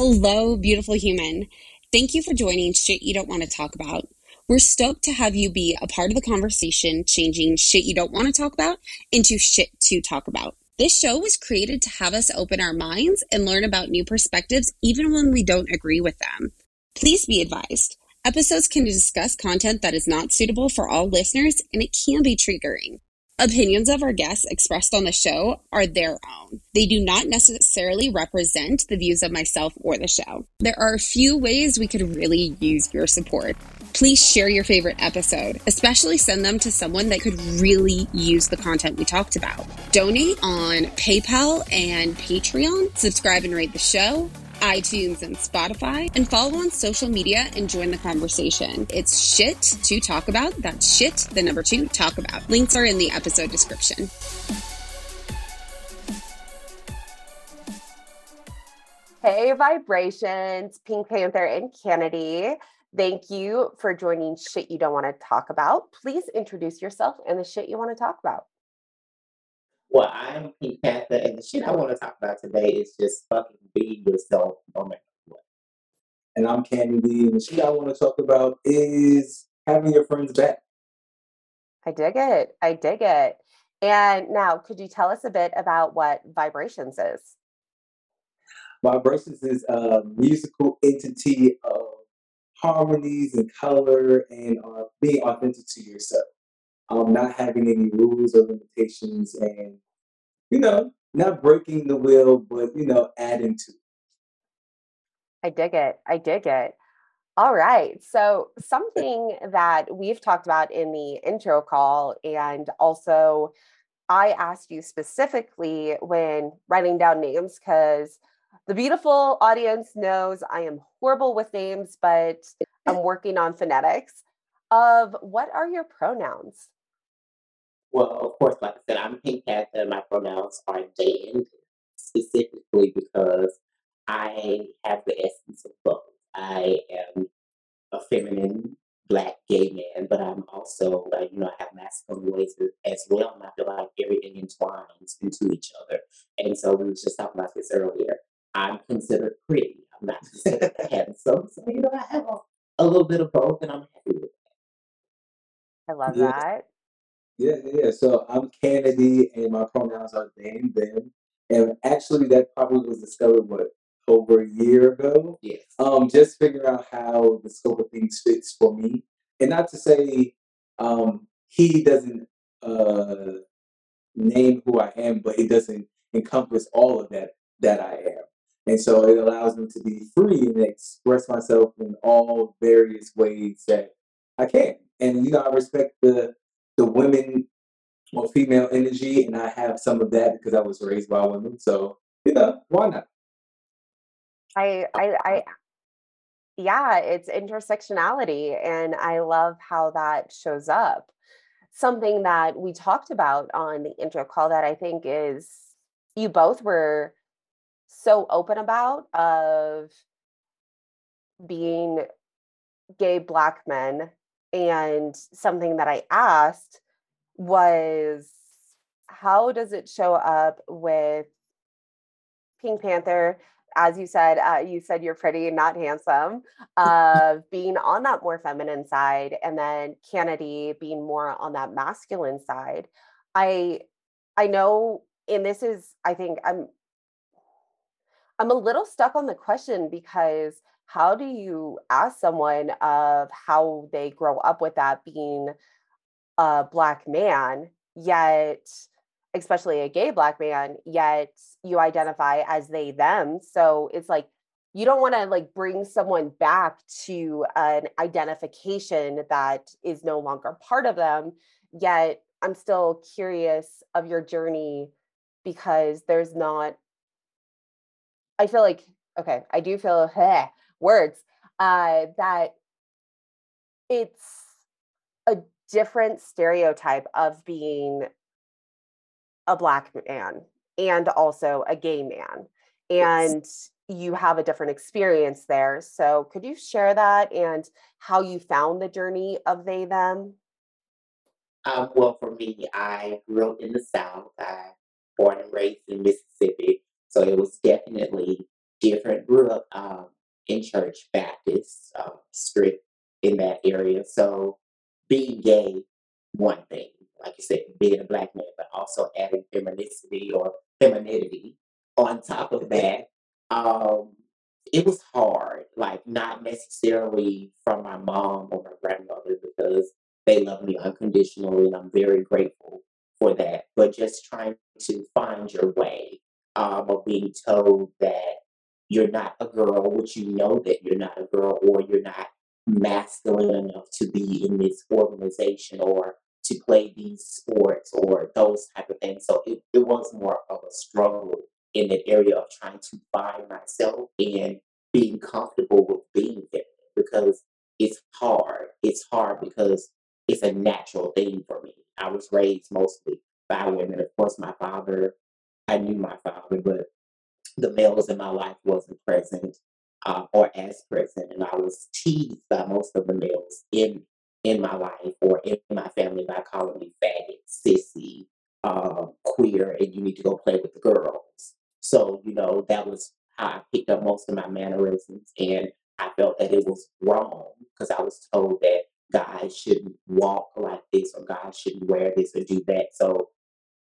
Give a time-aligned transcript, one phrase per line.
[0.00, 1.48] Hello, beautiful human.
[1.90, 4.06] Thank you for joining Shit You Don't Want to Talk About.
[4.48, 8.12] We're stoked to have you be a part of the conversation, changing shit you don't
[8.12, 8.78] want to talk about
[9.10, 10.54] into shit to talk about.
[10.78, 14.72] This show was created to have us open our minds and learn about new perspectives,
[14.84, 16.52] even when we don't agree with them.
[16.94, 21.82] Please be advised episodes can discuss content that is not suitable for all listeners and
[21.82, 23.00] it can be triggering.
[23.40, 26.60] Opinions of our guests expressed on the show are their own.
[26.74, 30.44] They do not necessarily represent the views of myself or the show.
[30.58, 33.56] There are a few ways we could really use your support.
[33.94, 38.56] Please share your favorite episode, especially send them to someone that could really use the
[38.56, 39.64] content we talked about.
[39.92, 44.28] Donate on PayPal and Patreon, subscribe and rate the show,
[44.60, 48.86] iTunes, and Spotify, and follow on social media and join the conversation.
[48.90, 50.54] It's shit to talk about.
[50.58, 52.48] That's shit, the number two, talk about.
[52.48, 54.10] Links are in the episode description.
[59.22, 62.54] Hey, vibrations, Pink Panther and Kennedy.
[62.96, 65.92] Thank you for joining Shit You Don't Want to Talk About.
[65.92, 68.46] Please introduce yourself and the shit you want to talk about.
[69.90, 73.24] Well, I'm Pink Panther, and the shit I want to talk about today is just
[73.30, 75.40] fucking being yourself no matter what.
[76.36, 80.32] And I'm Kennedy, and the shit I want to talk about is having your friends
[80.32, 80.58] back.
[81.86, 82.50] I dig it.
[82.60, 83.36] I dig it.
[83.80, 87.36] And now, could you tell us a bit about what Vibrations is?
[88.84, 91.86] Vibrations is a musical entity of
[92.60, 96.24] harmonies and color and uh, being authentic to yourself
[96.90, 99.78] um, not having any rules or limitations, and
[100.50, 103.72] you know, not breaking the will, but you know, adding to.
[105.42, 105.98] I dig it.
[106.06, 106.74] I dig it.
[107.36, 108.02] All right.
[108.02, 113.52] So, something that we've talked about in the intro call, and also
[114.08, 118.18] I asked you specifically when writing down names, because
[118.66, 122.44] the beautiful audience knows I am horrible with names, but
[122.86, 124.24] I'm working on phonetics.
[124.70, 126.68] Of what are your pronouns?
[127.92, 129.68] Well, of course, like I said, I'm Pink Panther.
[129.74, 131.46] And my pronouns are they and
[131.96, 133.58] specifically because
[134.06, 136.02] I have the essence of both.
[136.34, 136.80] I
[137.16, 137.28] am
[137.92, 138.76] a feminine
[139.08, 142.54] black gay man, but I'm also like, you know, I have masculine ways
[142.84, 143.32] as well.
[143.34, 146.00] And I feel like everything entwines into each other.
[146.38, 148.16] And so we were just talking about this earlier.
[148.54, 149.76] I'm considered pretty.
[150.00, 151.48] I'm not considered handsome.
[151.50, 152.36] So, you know, I have a,
[152.78, 154.30] a little bit of both and I'm happy with
[155.88, 155.92] that.
[155.92, 156.30] I love Yeah.
[156.30, 156.66] that.
[157.38, 157.80] Yeah, yeah.
[157.84, 157.90] yeah.
[157.92, 161.12] So I'm Kennedy, and my pronouns are they and them.
[161.50, 163.68] And actually, that probably was discovered what
[164.06, 165.38] over a year ago.
[165.42, 165.62] Yes.
[165.78, 169.04] Um, just figuring out how the scope of things fits for me,
[169.40, 170.34] and not to say
[170.78, 172.28] um he doesn't
[172.62, 173.32] uh
[174.14, 178.24] name who I am, but it doesn't encompass all of that that I am.
[178.66, 183.64] And so it allows me to be free and express myself in all various ways
[183.68, 183.90] that
[184.36, 184.76] I can.
[185.00, 186.34] And you know, I respect the
[186.78, 187.46] the women
[188.14, 191.58] or female energy, and I have some of that because I was raised by women.
[191.58, 193.06] So you know, why not?
[194.56, 195.42] I, I, I,
[196.56, 201.10] yeah, it's intersectionality, and I love how that shows up.
[201.70, 205.50] Something that we talked about on the intro call that I think is
[206.16, 207.14] you both were
[207.86, 209.90] so open about of
[211.46, 212.04] being
[212.98, 214.10] gay black men
[214.52, 216.80] and something that I asked
[217.36, 218.30] was
[219.06, 221.26] how does it show up with
[222.60, 223.38] Pink Panther?
[223.76, 226.42] As you said, uh, you said you're pretty not handsome,
[226.76, 232.40] of being on that more feminine side, and then Kennedy being more on that masculine
[232.44, 232.88] side.
[233.34, 233.80] I
[234.36, 236.68] I know, and this is, I think I'm
[238.38, 243.90] I'm a little stuck on the question because how do you ask someone of how
[243.92, 245.50] they grow up with that being
[246.38, 248.66] a black man, yet,
[249.34, 251.30] especially a gay black man, yet
[251.62, 253.38] you identify as they, them.
[253.42, 254.28] So it's like
[254.72, 260.56] you don't want to like bring someone back to an identification that is no longer
[260.66, 261.32] part of them.
[261.78, 264.88] Yet I'm still curious of your journey
[265.44, 266.78] because there's not,
[268.38, 268.82] I feel like,
[269.18, 270.06] okay, I do feel
[270.80, 271.18] words
[271.58, 272.54] uh, that
[273.88, 274.22] it's
[275.26, 275.38] a
[275.72, 278.06] different stereotype of being
[279.46, 280.42] a black man
[280.76, 282.46] and also a gay man
[282.90, 283.32] Yes.
[283.32, 283.44] and
[284.00, 288.80] you have a different experience there so could you share that and how you found
[288.80, 290.34] the journey of they them
[291.64, 294.30] Um, well, for me, I grew up in the South.
[294.38, 294.70] I
[295.18, 298.46] born and raised in Mississippi, so it was definitely
[298.80, 299.26] different.
[299.26, 300.06] Grew up um,
[300.48, 302.82] in church, Baptist, um, strict
[303.22, 304.04] in that area.
[304.04, 304.58] So
[305.08, 305.82] being gay,
[306.32, 306.90] one thing,
[307.22, 311.56] like you said, being a black man, but also adding femininity or femininity
[311.96, 313.08] on top of that.
[313.50, 314.12] Um,
[314.72, 319.90] it was hard, like not necessarily from my mom or my grandmother because
[320.26, 322.82] they love me unconditionally and I'm very grateful
[323.18, 323.64] for that.
[323.76, 326.20] But just trying to find your way
[326.54, 328.34] um, of being told that
[328.88, 332.28] you're not a girl, which you know that you're not a girl, or you're not
[332.66, 338.88] masculine enough to be in this organization or to play these sports or those type
[338.90, 339.26] of things.
[339.26, 341.34] So it, it was more of a struggle
[341.74, 344.60] in the area of trying to find myself and
[344.92, 346.62] being comfortable with being there
[346.96, 347.42] because
[347.78, 348.68] it's hard.
[348.82, 349.90] It's hard because
[350.26, 351.74] it's a natural thing for me.
[351.96, 354.00] I was raised mostly by women.
[354.00, 355.14] Of course, my father,
[355.66, 356.86] I knew my father, but
[357.60, 359.56] the males in my life wasn't present
[360.06, 364.02] uh, or as present, and I was teased by most of the males in
[364.44, 368.26] in my life or in my family by calling me faggot, sissy,
[368.62, 371.54] uh, queer, and you need to go play with the girls.
[371.80, 375.68] So you know that was how I picked up most of my mannerisms, and
[375.98, 378.82] I felt that it was wrong because I was told that
[379.12, 382.88] guys shouldn't walk like this or guys shouldn't wear this or do that.
[382.92, 383.30] So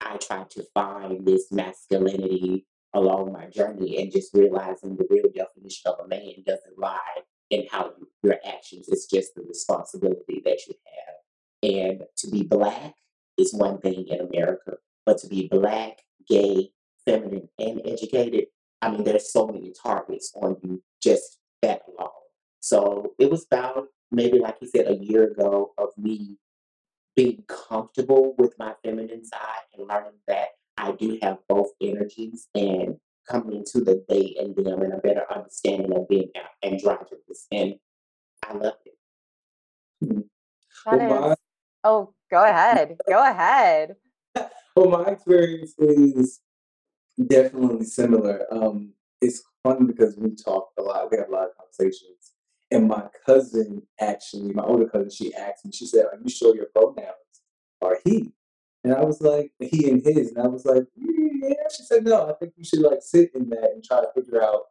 [0.01, 5.91] I tried to find this masculinity along my journey and just realizing the real definition
[5.91, 10.59] of a man doesn't lie in how you, your actions, it's just the responsibility that
[10.67, 11.71] you have.
[11.71, 12.93] And to be black
[13.37, 16.71] is one thing in America, but to be black, gay,
[17.05, 18.45] feminine, and educated,
[18.81, 22.09] I mean, there's so many targets on you just that alone.
[22.59, 26.37] So it was about maybe, like you said, a year ago of me
[27.15, 32.97] being comfortable with my feminine side and learning that I do have both energies and
[33.29, 36.29] coming into the day and them and a better understanding of being
[36.63, 37.47] androgynous.
[37.51, 37.75] And
[38.47, 38.97] I love it.
[40.05, 40.19] Hmm.
[40.85, 41.35] That well, is, my,
[41.83, 42.97] oh, go ahead.
[43.07, 43.95] Go ahead.
[44.75, 46.39] Well, my experience is
[47.27, 48.47] definitely similar.
[48.51, 51.11] Um, it's fun because we talk a lot.
[51.11, 52.31] We have a lot of conversations.
[52.71, 56.55] And my cousin, actually, my older cousin, she asked me, she said, Are you sure
[56.55, 57.13] your pronouns
[57.83, 58.33] are he?
[58.83, 60.31] And I was like, he and his.
[60.31, 61.53] And I was like, yeah.
[61.75, 64.43] She said, no, I think you should like sit in that and try to figure
[64.43, 64.63] out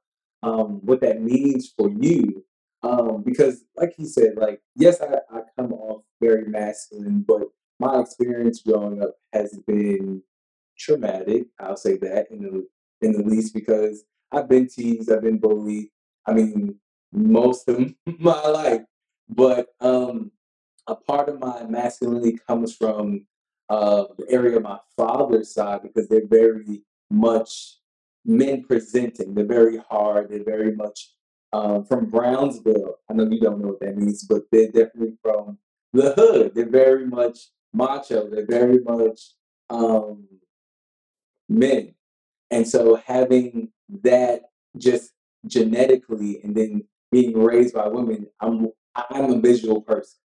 [0.42, 2.44] um, what that means for you.
[2.82, 7.42] Um, because like he said, like, yes, I, I come off very masculine, but
[7.78, 10.22] my experience growing up has been
[10.78, 11.46] traumatic.
[11.60, 12.68] I'll say that in the
[13.06, 15.88] in the least because I've been teased, I've been bullied.
[16.26, 16.76] I mean,
[17.12, 18.82] most of my life.
[19.28, 20.32] But um,
[20.86, 23.26] a part of my masculinity comes from
[23.72, 27.78] uh, the area of my father's side because they're very much
[28.22, 29.32] men presenting.
[29.32, 30.28] They're very hard.
[30.28, 31.14] They're very much
[31.54, 32.96] um, from Brownsville.
[33.08, 35.56] I know you don't know what that means, but they're definitely from
[35.94, 36.54] the hood.
[36.54, 37.38] They're very much
[37.72, 38.28] macho.
[38.28, 39.20] They're very much
[39.70, 40.28] um,
[41.48, 41.94] men.
[42.50, 43.70] And so having
[44.02, 44.42] that
[44.76, 45.12] just
[45.46, 50.18] genetically and then being raised by women, I'm I'm a visual person.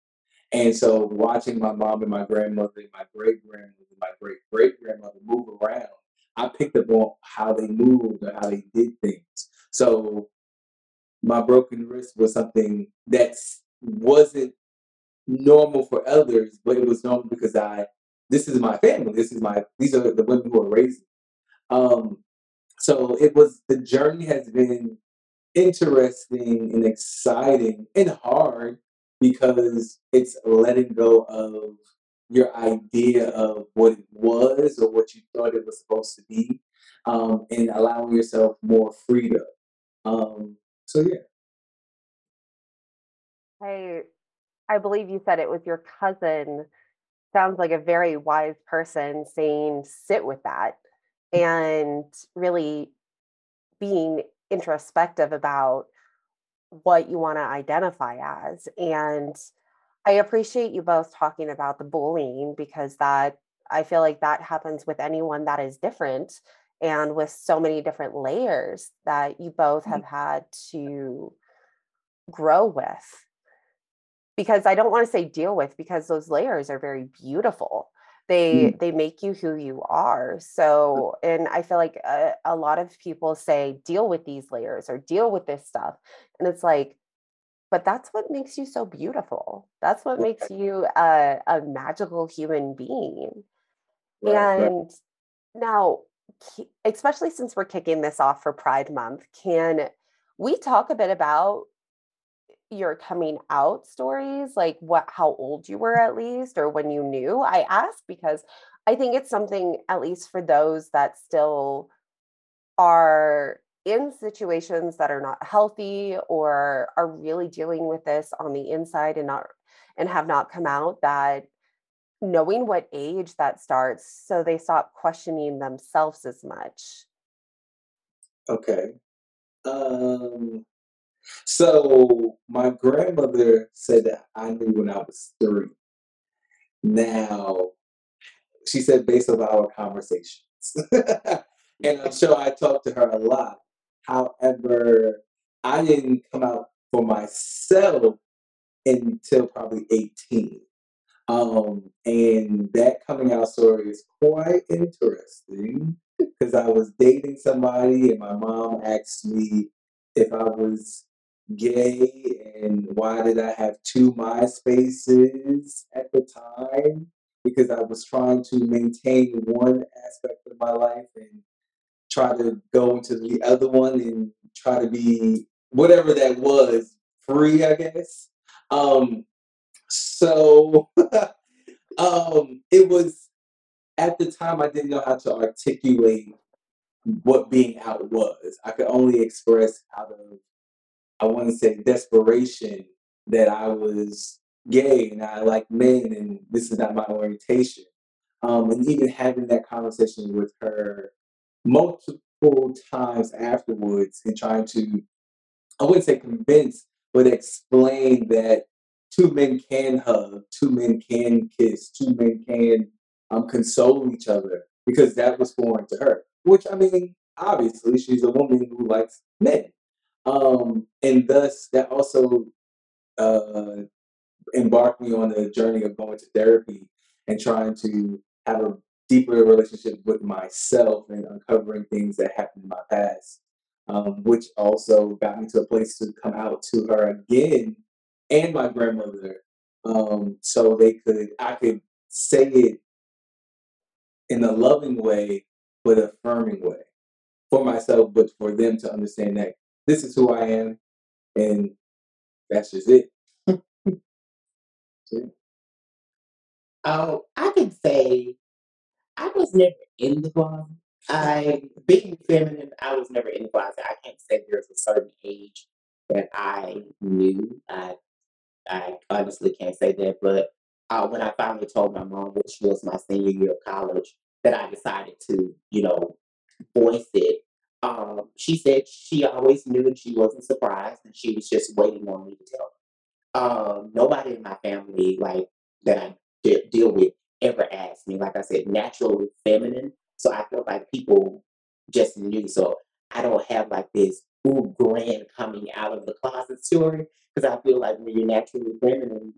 [0.52, 4.82] And so watching my mom and my grandmother and my great grandmother, my great great
[4.82, 5.88] grandmother move around,
[6.36, 9.50] I picked up on how they moved and how they did things.
[9.72, 10.30] So
[11.22, 13.36] my broken wrist was something that
[13.82, 14.54] wasn't
[15.28, 17.88] normal for others, but it was normal because I
[18.30, 19.14] this is my family.
[19.14, 21.06] This is my these are the women who are raising.
[21.70, 22.24] Um,
[22.80, 24.98] so it was the journey has been
[25.56, 28.78] interesting and exciting and hard
[29.20, 31.76] because it's letting go of
[32.30, 36.60] your idea of what it was or what you thought it was supposed to be
[37.06, 39.44] um, and allowing yourself more freedom.
[40.04, 41.18] Um, so, yeah.
[43.62, 44.02] I,
[44.70, 46.66] I believe you said it was your cousin.
[47.34, 50.78] Sounds like a very wise person saying, sit with that
[51.34, 52.06] and
[52.36, 52.92] really
[53.80, 55.86] being introspective about
[56.84, 58.68] what you want to identify as.
[58.78, 59.36] And
[60.06, 63.38] I appreciate you both talking about the bullying because that
[63.70, 66.34] I feel like that happens with anyone that is different
[66.82, 70.16] and with so many different layers that you both have mm-hmm.
[70.16, 71.34] had to
[72.32, 73.26] grow with.
[74.36, 77.90] Because I don't want to say deal with because those layers are very beautiful
[78.28, 78.80] they mm.
[78.80, 80.38] they make you who you are.
[80.40, 84.90] So and i feel like a, a, lot of people say deal with these layers
[84.90, 85.96] or deal with this stuff.
[86.40, 86.96] And it's like
[87.70, 89.68] but that's what makes you so beautiful.
[89.82, 93.44] That's what makes you a, a magical human being.
[94.22, 94.94] Right, and right.
[95.54, 96.00] now
[96.86, 99.90] especially since we're kicking this off for Pride Month, can
[100.38, 101.64] we talk a bit about
[102.70, 104.52] your coming out stories?
[104.56, 107.42] Like what how old you were at least or when you knew?
[107.42, 108.44] I ask because
[108.86, 111.90] I think it's something at least for those that still
[112.78, 118.70] are in situations that are not healthy or are really dealing with this on the
[118.72, 119.48] inside and not
[119.96, 121.46] and have not come out that
[122.22, 127.06] knowing what age that starts so they stop questioning themselves as much.
[128.50, 128.94] Okay.
[129.66, 130.66] Um,
[131.46, 135.68] so my grandmother said that I knew when I was three.
[136.84, 137.70] Now,
[138.68, 140.44] she said based on our conversations.
[140.92, 143.58] and I'm sure I talked to her a lot.
[144.04, 145.24] However,
[145.64, 148.16] I didn't come out for myself
[148.86, 150.62] until probably 18.
[151.30, 158.20] Um, and that coming out story is quite interesting because I was dating somebody and
[158.20, 159.70] my mom asked me
[160.16, 161.04] if I was
[161.56, 162.12] gay
[162.62, 167.08] and why did I have two MySpaces at the time
[167.44, 171.42] because I was trying to maintain one aspect of my life and
[172.12, 177.64] try to go into the other one and try to be whatever that was free,
[177.64, 178.30] I guess.
[178.70, 179.26] Um,
[179.90, 180.90] so
[181.98, 183.30] um, it was
[183.98, 186.34] at the time I didn't know how to articulate
[187.24, 188.58] what being out was.
[188.66, 190.20] I could only express out of
[191.20, 192.86] I want to say desperation
[193.28, 197.86] that I was gay and I like men and this is not my orientation.
[198.44, 201.12] Um, and even having that conversation with her
[201.66, 205.02] multiple times afterwards and trying to,
[205.80, 208.66] I wouldn't say convince, but explain that
[209.12, 212.92] two men can hug, two men can kiss, two men can
[213.32, 216.24] um, console each other because that was foreign to her.
[216.44, 219.66] Which I mean, obviously, she's a woman who likes men,
[220.28, 222.46] um, and thus that also
[223.18, 223.84] uh,
[224.54, 226.88] embarked me on the journey of going to therapy
[227.28, 232.70] and trying to have a deeper relationship with myself and uncovering things that happened in
[232.70, 233.40] my past,
[233.88, 237.78] um, which also got me to a place to come out to her again
[238.30, 239.44] and my grandmother,
[239.86, 241.80] um, so they could I could
[242.10, 242.82] say it
[244.30, 245.46] in a loving way,
[245.86, 246.82] but affirming way
[247.50, 249.56] for myself, but for them to understand that
[249.88, 250.80] this is who I am,
[251.36, 251.72] and
[252.50, 253.10] that's just it.
[253.48, 253.62] So,
[256.86, 258.36] Oh, I can say
[259.18, 260.68] I was never in the closet.
[261.10, 263.80] I, being feminine, I was never in the closet.
[263.84, 265.68] I can't say there's a certain age
[266.10, 267.62] that I knew.
[267.70, 267.96] I,
[268.70, 270.50] I honestly can't say that, but
[270.90, 274.54] uh, when I finally told my mom, which was my senior year of college, that
[274.54, 276.16] I decided to, you know,
[276.78, 277.42] voice it,
[277.84, 282.08] um, she said she always knew and she wasn't surprised, and she was just waiting
[282.10, 283.40] on me to tell her.
[283.40, 285.48] Um, nobody in my family, like
[285.84, 288.18] that I de- deal with, ever asked me.
[288.18, 291.44] Like I said, naturally feminine, so I felt like people
[291.92, 292.48] just knew.
[292.48, 292.78] So
[293.12, 297.06] I don't have like this ooh grand coming out of the closet story
[297.36, 299.34] because I feel like when you're naturally feminine,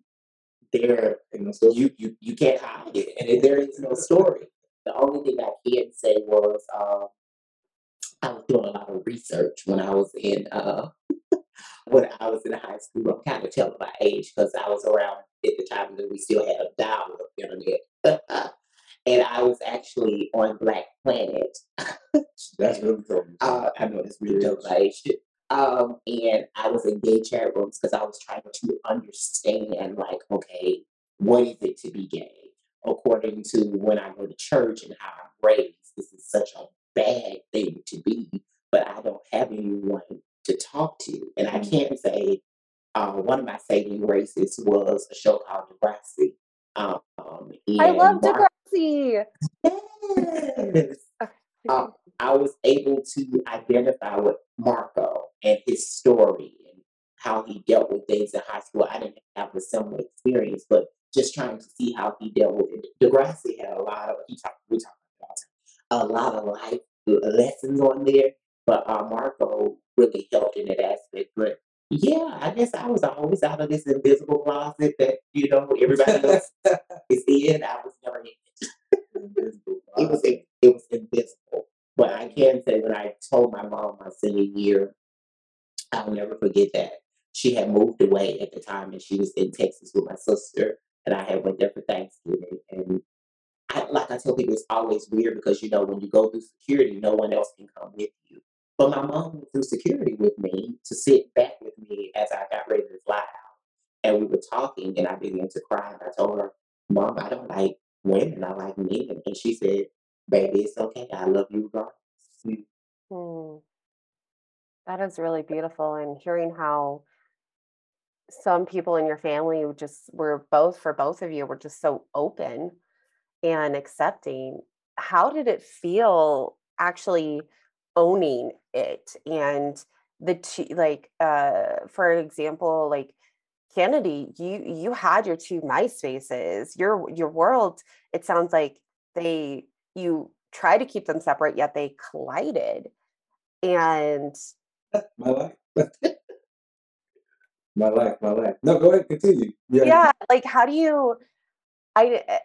[0.71, 4.47] there you you you can't hide it, and there is no story.
[4.85, 7.07] The only thing I can say was um,
[8.21, 10.89] I was doing a lot of research when I was in uh,
[11.85, 13.21] when I was in high school.
[13.25, 16.17] I'm kind of telling my age because I was around at the time that we
[16.17, 17.79] still had a dial-up internet,
[19.05, 21.57] and I was actually on Black Planet.
[22.57, 23.25] That's really cool.
[23.39, 25.03] Uh, I know it's really telling my age.
[25.51, 30.19] Um, and I was in gay chat rooms because I was trying to understand, like,
[30.29, 30.83] okay,
[31.17, 32.31] what is it to be gay?
[32.85, 36.65] According to when I go to church and how I'm raised, this is such a
[36.95, 38.29] bad thing to be,
[38.71, 40.01] but I don't have anyone
[40.45, 41.31] to talk to.
[41.37, 41.69] And I Mm.
[41.87, 42.41] can say
[42.95, 46.33] uh, one of my saving graces was a show called Degrassi.
[46.75, 46.99] Um,
[47.79, 49.25] I love Degrassi.
[49.63, 50.97] yes,
[51.69, 51.87] uh,
[52.19, 56.81] I was able to identify with Marco and his story and
[57.15, 58.87] how he dealt with things in high school.
[58.89, 62.69] I didn't have a similar experience, but just trying to see how he dealt with
[62.71, 62.87] it.
[63.01, 64.98] Degrassi had a lot of he talked we talked about
[65.91, 68.31] a lot of life lessons on there,
[68.65, 71.31] but uh, Marco really helped in that aspect.
[71.35, 75.67] But yeah, I guess I was always out of this invisible closet that you know
[75.81, 76.51] everybody else
[77.09, 77.63] is in.
[77.63, 78.69] I was never in it.
[79.15, 79.57] It was
[79.95, 80.45] closet.
[80.61, 81.67] it was invisible.
[81.97, 84.95] But I can say when I told my mom my senior year,
[85.91, 86.91] I'll never forget that.
[87.33, 90.77] She had moved away at the time and she was in Texas with my sister
[91.05, 93.01] and I had went there for Thanksgiving and
[93.69, 96.41] I, like I tell people, it's always weird because you know when you go through
[96.41, 98.41] security, no one else can come with you.
[98.77, 102.45] But my mom went through security with me to sit back with me as I
[102.51, 103.57] got ready to fly out,
[104.03, 105.91] and we were talking, and I began to cry.
[105.91, 106.53] And I told her,
[106.89, 108.43] "Mom, I don't like women.
[108.43, 109.87] I like men." And she said,
[110.27, 111.07] "Baby, it's okay.
[111.13, 111.93] I love you regardless."
[112.45, 112.65] Mm.
[113.11, 113.57] Hmm.
[114.87, 115.95] That is really beautiful.
[115.95, 117.03] And hearing how
[118.31, 122.05] some people in your family just were both for both of you were just so
[122.15, 122.71] open
[123.43, 124.59] and accepting.
[124.97, 127.41] How did it feel actually
[127.95, 129.83] owning it and
[130.21, 133.13] the two like uh for example like
[133.75, 136.77] Kennedy, you you had your two MySpaces.
[136.77, 137.81] Your your world,
[138.11, 138.79] it sounds like
[139.15, 139.65] they
[139.95, 142.89] you try to keep them separate, yet they collided.
[143.61, 144.35] And
[145.17, 145.53] my life.
[147.75, 148.55] my life, my life.
[148.63, 149.51] No, go ahead, continue.
[149.69, 149.83] Yeah.
[149.85, 151.17] yeah, like how do you
[151.95, 152.39] I eh,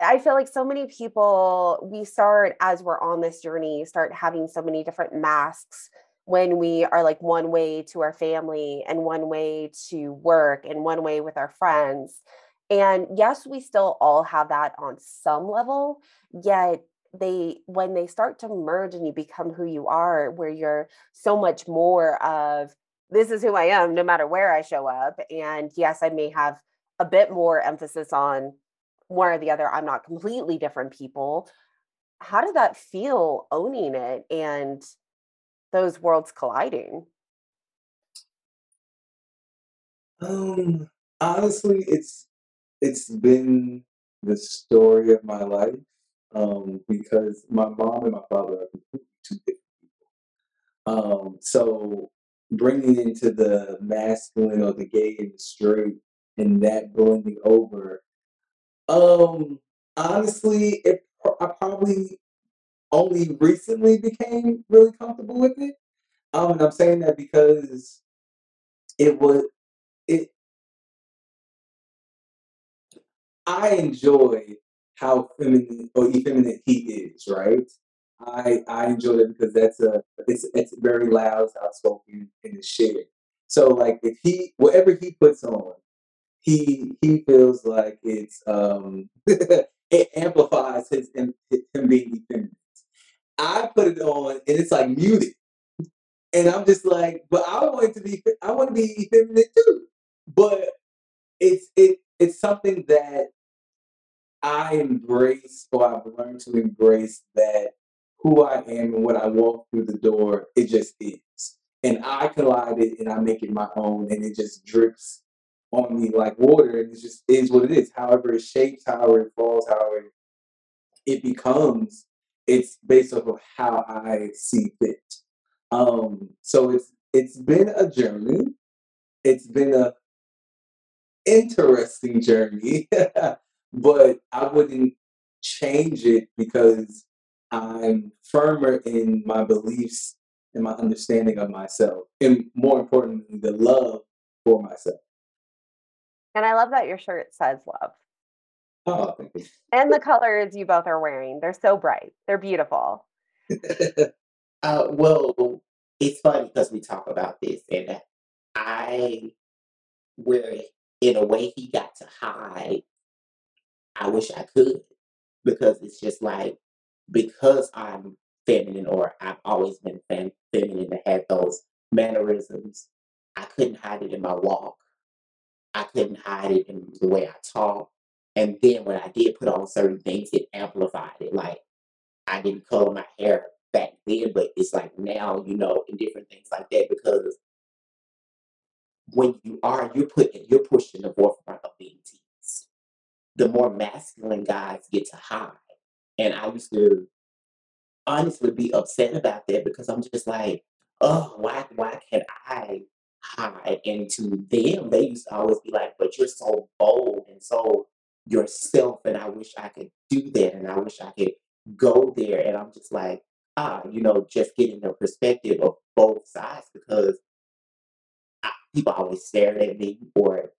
[0.00, 4.46] I feel like so many people we start as we're on this journey start having
[4.46, 5.88] so many different masks
[6.26, 10.84] when we are like one way to our family and one way to work and
[10.84, 12.20] one way with our friends.
[12.68, 16.00] And yes, we still all have that on some level,
[16.32, 16.82] yet
[17.18, 21.38] they when they start to merge and you become who you are where you're so
[21.38, 22.74] much more of
[23.08, 26.28] this is who I am no matter where I show up and yes I may
[26.30, 26.60] have
[26.98, 28.52] a bit more emphasis on
[29.08, 31.48] one or the other I'm not completely different people
[32.20, 34.82] how did that feel owning it and
[35.72, 37.06] those worlds colliding
[40.20, 40.88] Um,
[41.20, 42.26] honestly, it's
[42.80, 43.84] it's been
[44.22, 45.74] the story of my life.
[46.34, 51.22] Um, because my mom and my father are completely two different people.
[51.24, 52.10] Um, so
[52.50, 55.94] bringing into the masculine or the gay and the straight
[56.36, 58.02] and that blending over.
[58.88, 59.60] Um,
[59.96, 61.04] honestly, it
[61.40, 62.20] I probably
[62.92, 65.74] only recently became really comfortable with it.
[66.32, 68.02] Um, and I'm saying that because
[68.98, 69.44] it was
[70.06, 70.30] it
[73.46, 74.56] I enjoy
[74.96, 77.70] how feminine or effeminate he is, right?
[78.20, 83.06] I I enjoy it because that's a it's it's very loud, outspoken, and it's shared.
[83.46, 85.74] So like if he whatever he puts on,
[86.46, 91.34] he he feels like it's um it amplifies his him,
[91.88, 92.52] being effeminate.
[93.36, 95.34] I put it on and it's like muted.
[96.32, 99.86] And I'm just like, but I want to be I want to be effeminate too.
[100.32, 100.68] But
[101.40, 103.26] it's it it's something that
[104.40, 107.72] I embrace or I've learned to embrace that
[108.20, 111.56] who I am and when I walk through the door, it just is.
[111.82, 115.22] And I collide it and I make it my own and it just drips
[115.72, 117.90] on me like water and it just is what it is.
[117.94, 120.12] However it shapes, however it falls, however
[121.06, 122.06] it becomes,
[122.46, 125.14] it's based off of how I see fit.
[125.70, 128.54] Um, so it's it's been a journey.
[129.24, 129.94] It's been a
[131.24, 132.88] interesting journey,
[133.72, 134.94] but I wouldn't
[135.42, 137.04] change it because
[137.50, 140.16] I'm firmer in my beliefs
[140.54, 144.02] and my understanding of myself, and more importantly, the love
[144.44, 145.00] for myself.
[146.36, 147.90] And I love that your shirt says love.
[148.86, 149.44] Oh, thank you.
[149.72, 152.12] And the colors you both are wearing, they're so bright.
[152.26, 153.04] They're beautiful.
[154.62, 155.62] Uh, well,
[156.00, 158.00] it's funny because we talk about this, and
[158.56, 159.30] I,
[160.16, 160.56] where
[161.00, 162.82] in a way he got to hide,
[163.94, 164.80] I wish I could
[165.44, 166.56] because it's just like
[167.10, 172.88] because I'm feminine or I've always been fem- feminine and had those mannerisms,
[173.36, 174.76] I couldn't hide it in my walk.
[175.76, 177.90] I couldn't hide it in the way I talk.
[178.34, 181.34] And then when I did put on certain things, it amplified it.
[181.34, 181.58] Like
[182.26, 186.30] I didn't color my hair back then, but it's like now, you know, and different
[186.30, 187.36] things like that because
[189.12, 192.68] when you are, you're putting, you're pushing the forefront of being teased.
[193.36, 195.50] The more masculine guys get to hide.
[196.18, 197.06] And I used to
[198.06, 200.64] honestly be upset about that because I'm just like,
[201.02, 202.82] oh, why why can't I
[203.36, 203.80] hide?
[203.84, 207.86] And to them, they used to always be like, but you're so bold and so
[208.26, 211.32] yourself, and I wish I could do that, and I wish I could
[211.76, 212.40] go there.
[212.46, 213.22] And I'm just like,
[213.56, 217.18] ah, you know, just getting the perspective of both sides because
[218.42, 220.50] I, people always stared at me or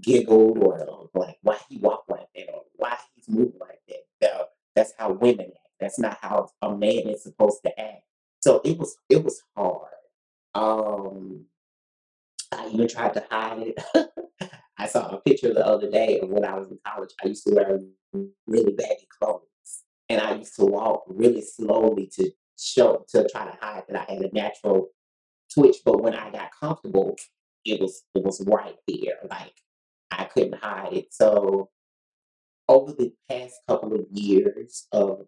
[0.00, 3.98] giggled or like why he walk like that or why he's moving like that.
[4.20, 5.58] That- That's how women act.
[5.80, 8.02] That's not how a man is supposed to act.
[8.40, 9.90] So it was it was hard.
[10.54, 11.46] Um
[12.52, 14.10] I even tried to hide it.
[14.78, 17.10] I saw a picture the other day of when I was in college.
[17.22, 17.80] I used to wear
[18.46, 23.56] really baggy clothes, and I used to walk really slowly to show to try to
[23.60, 24.88] hide that I had a natural
[25.54, 25.76] twitch.
[25.84, 27.16] But when I got comfortable,
[27.64, 29.18] it was it was right there.
[29.28, 29.54] Like
[30.10, 31.14] I couldn't hide it.
[31.14, 31.70] So
[32.68, 35.26] over the past couple of years of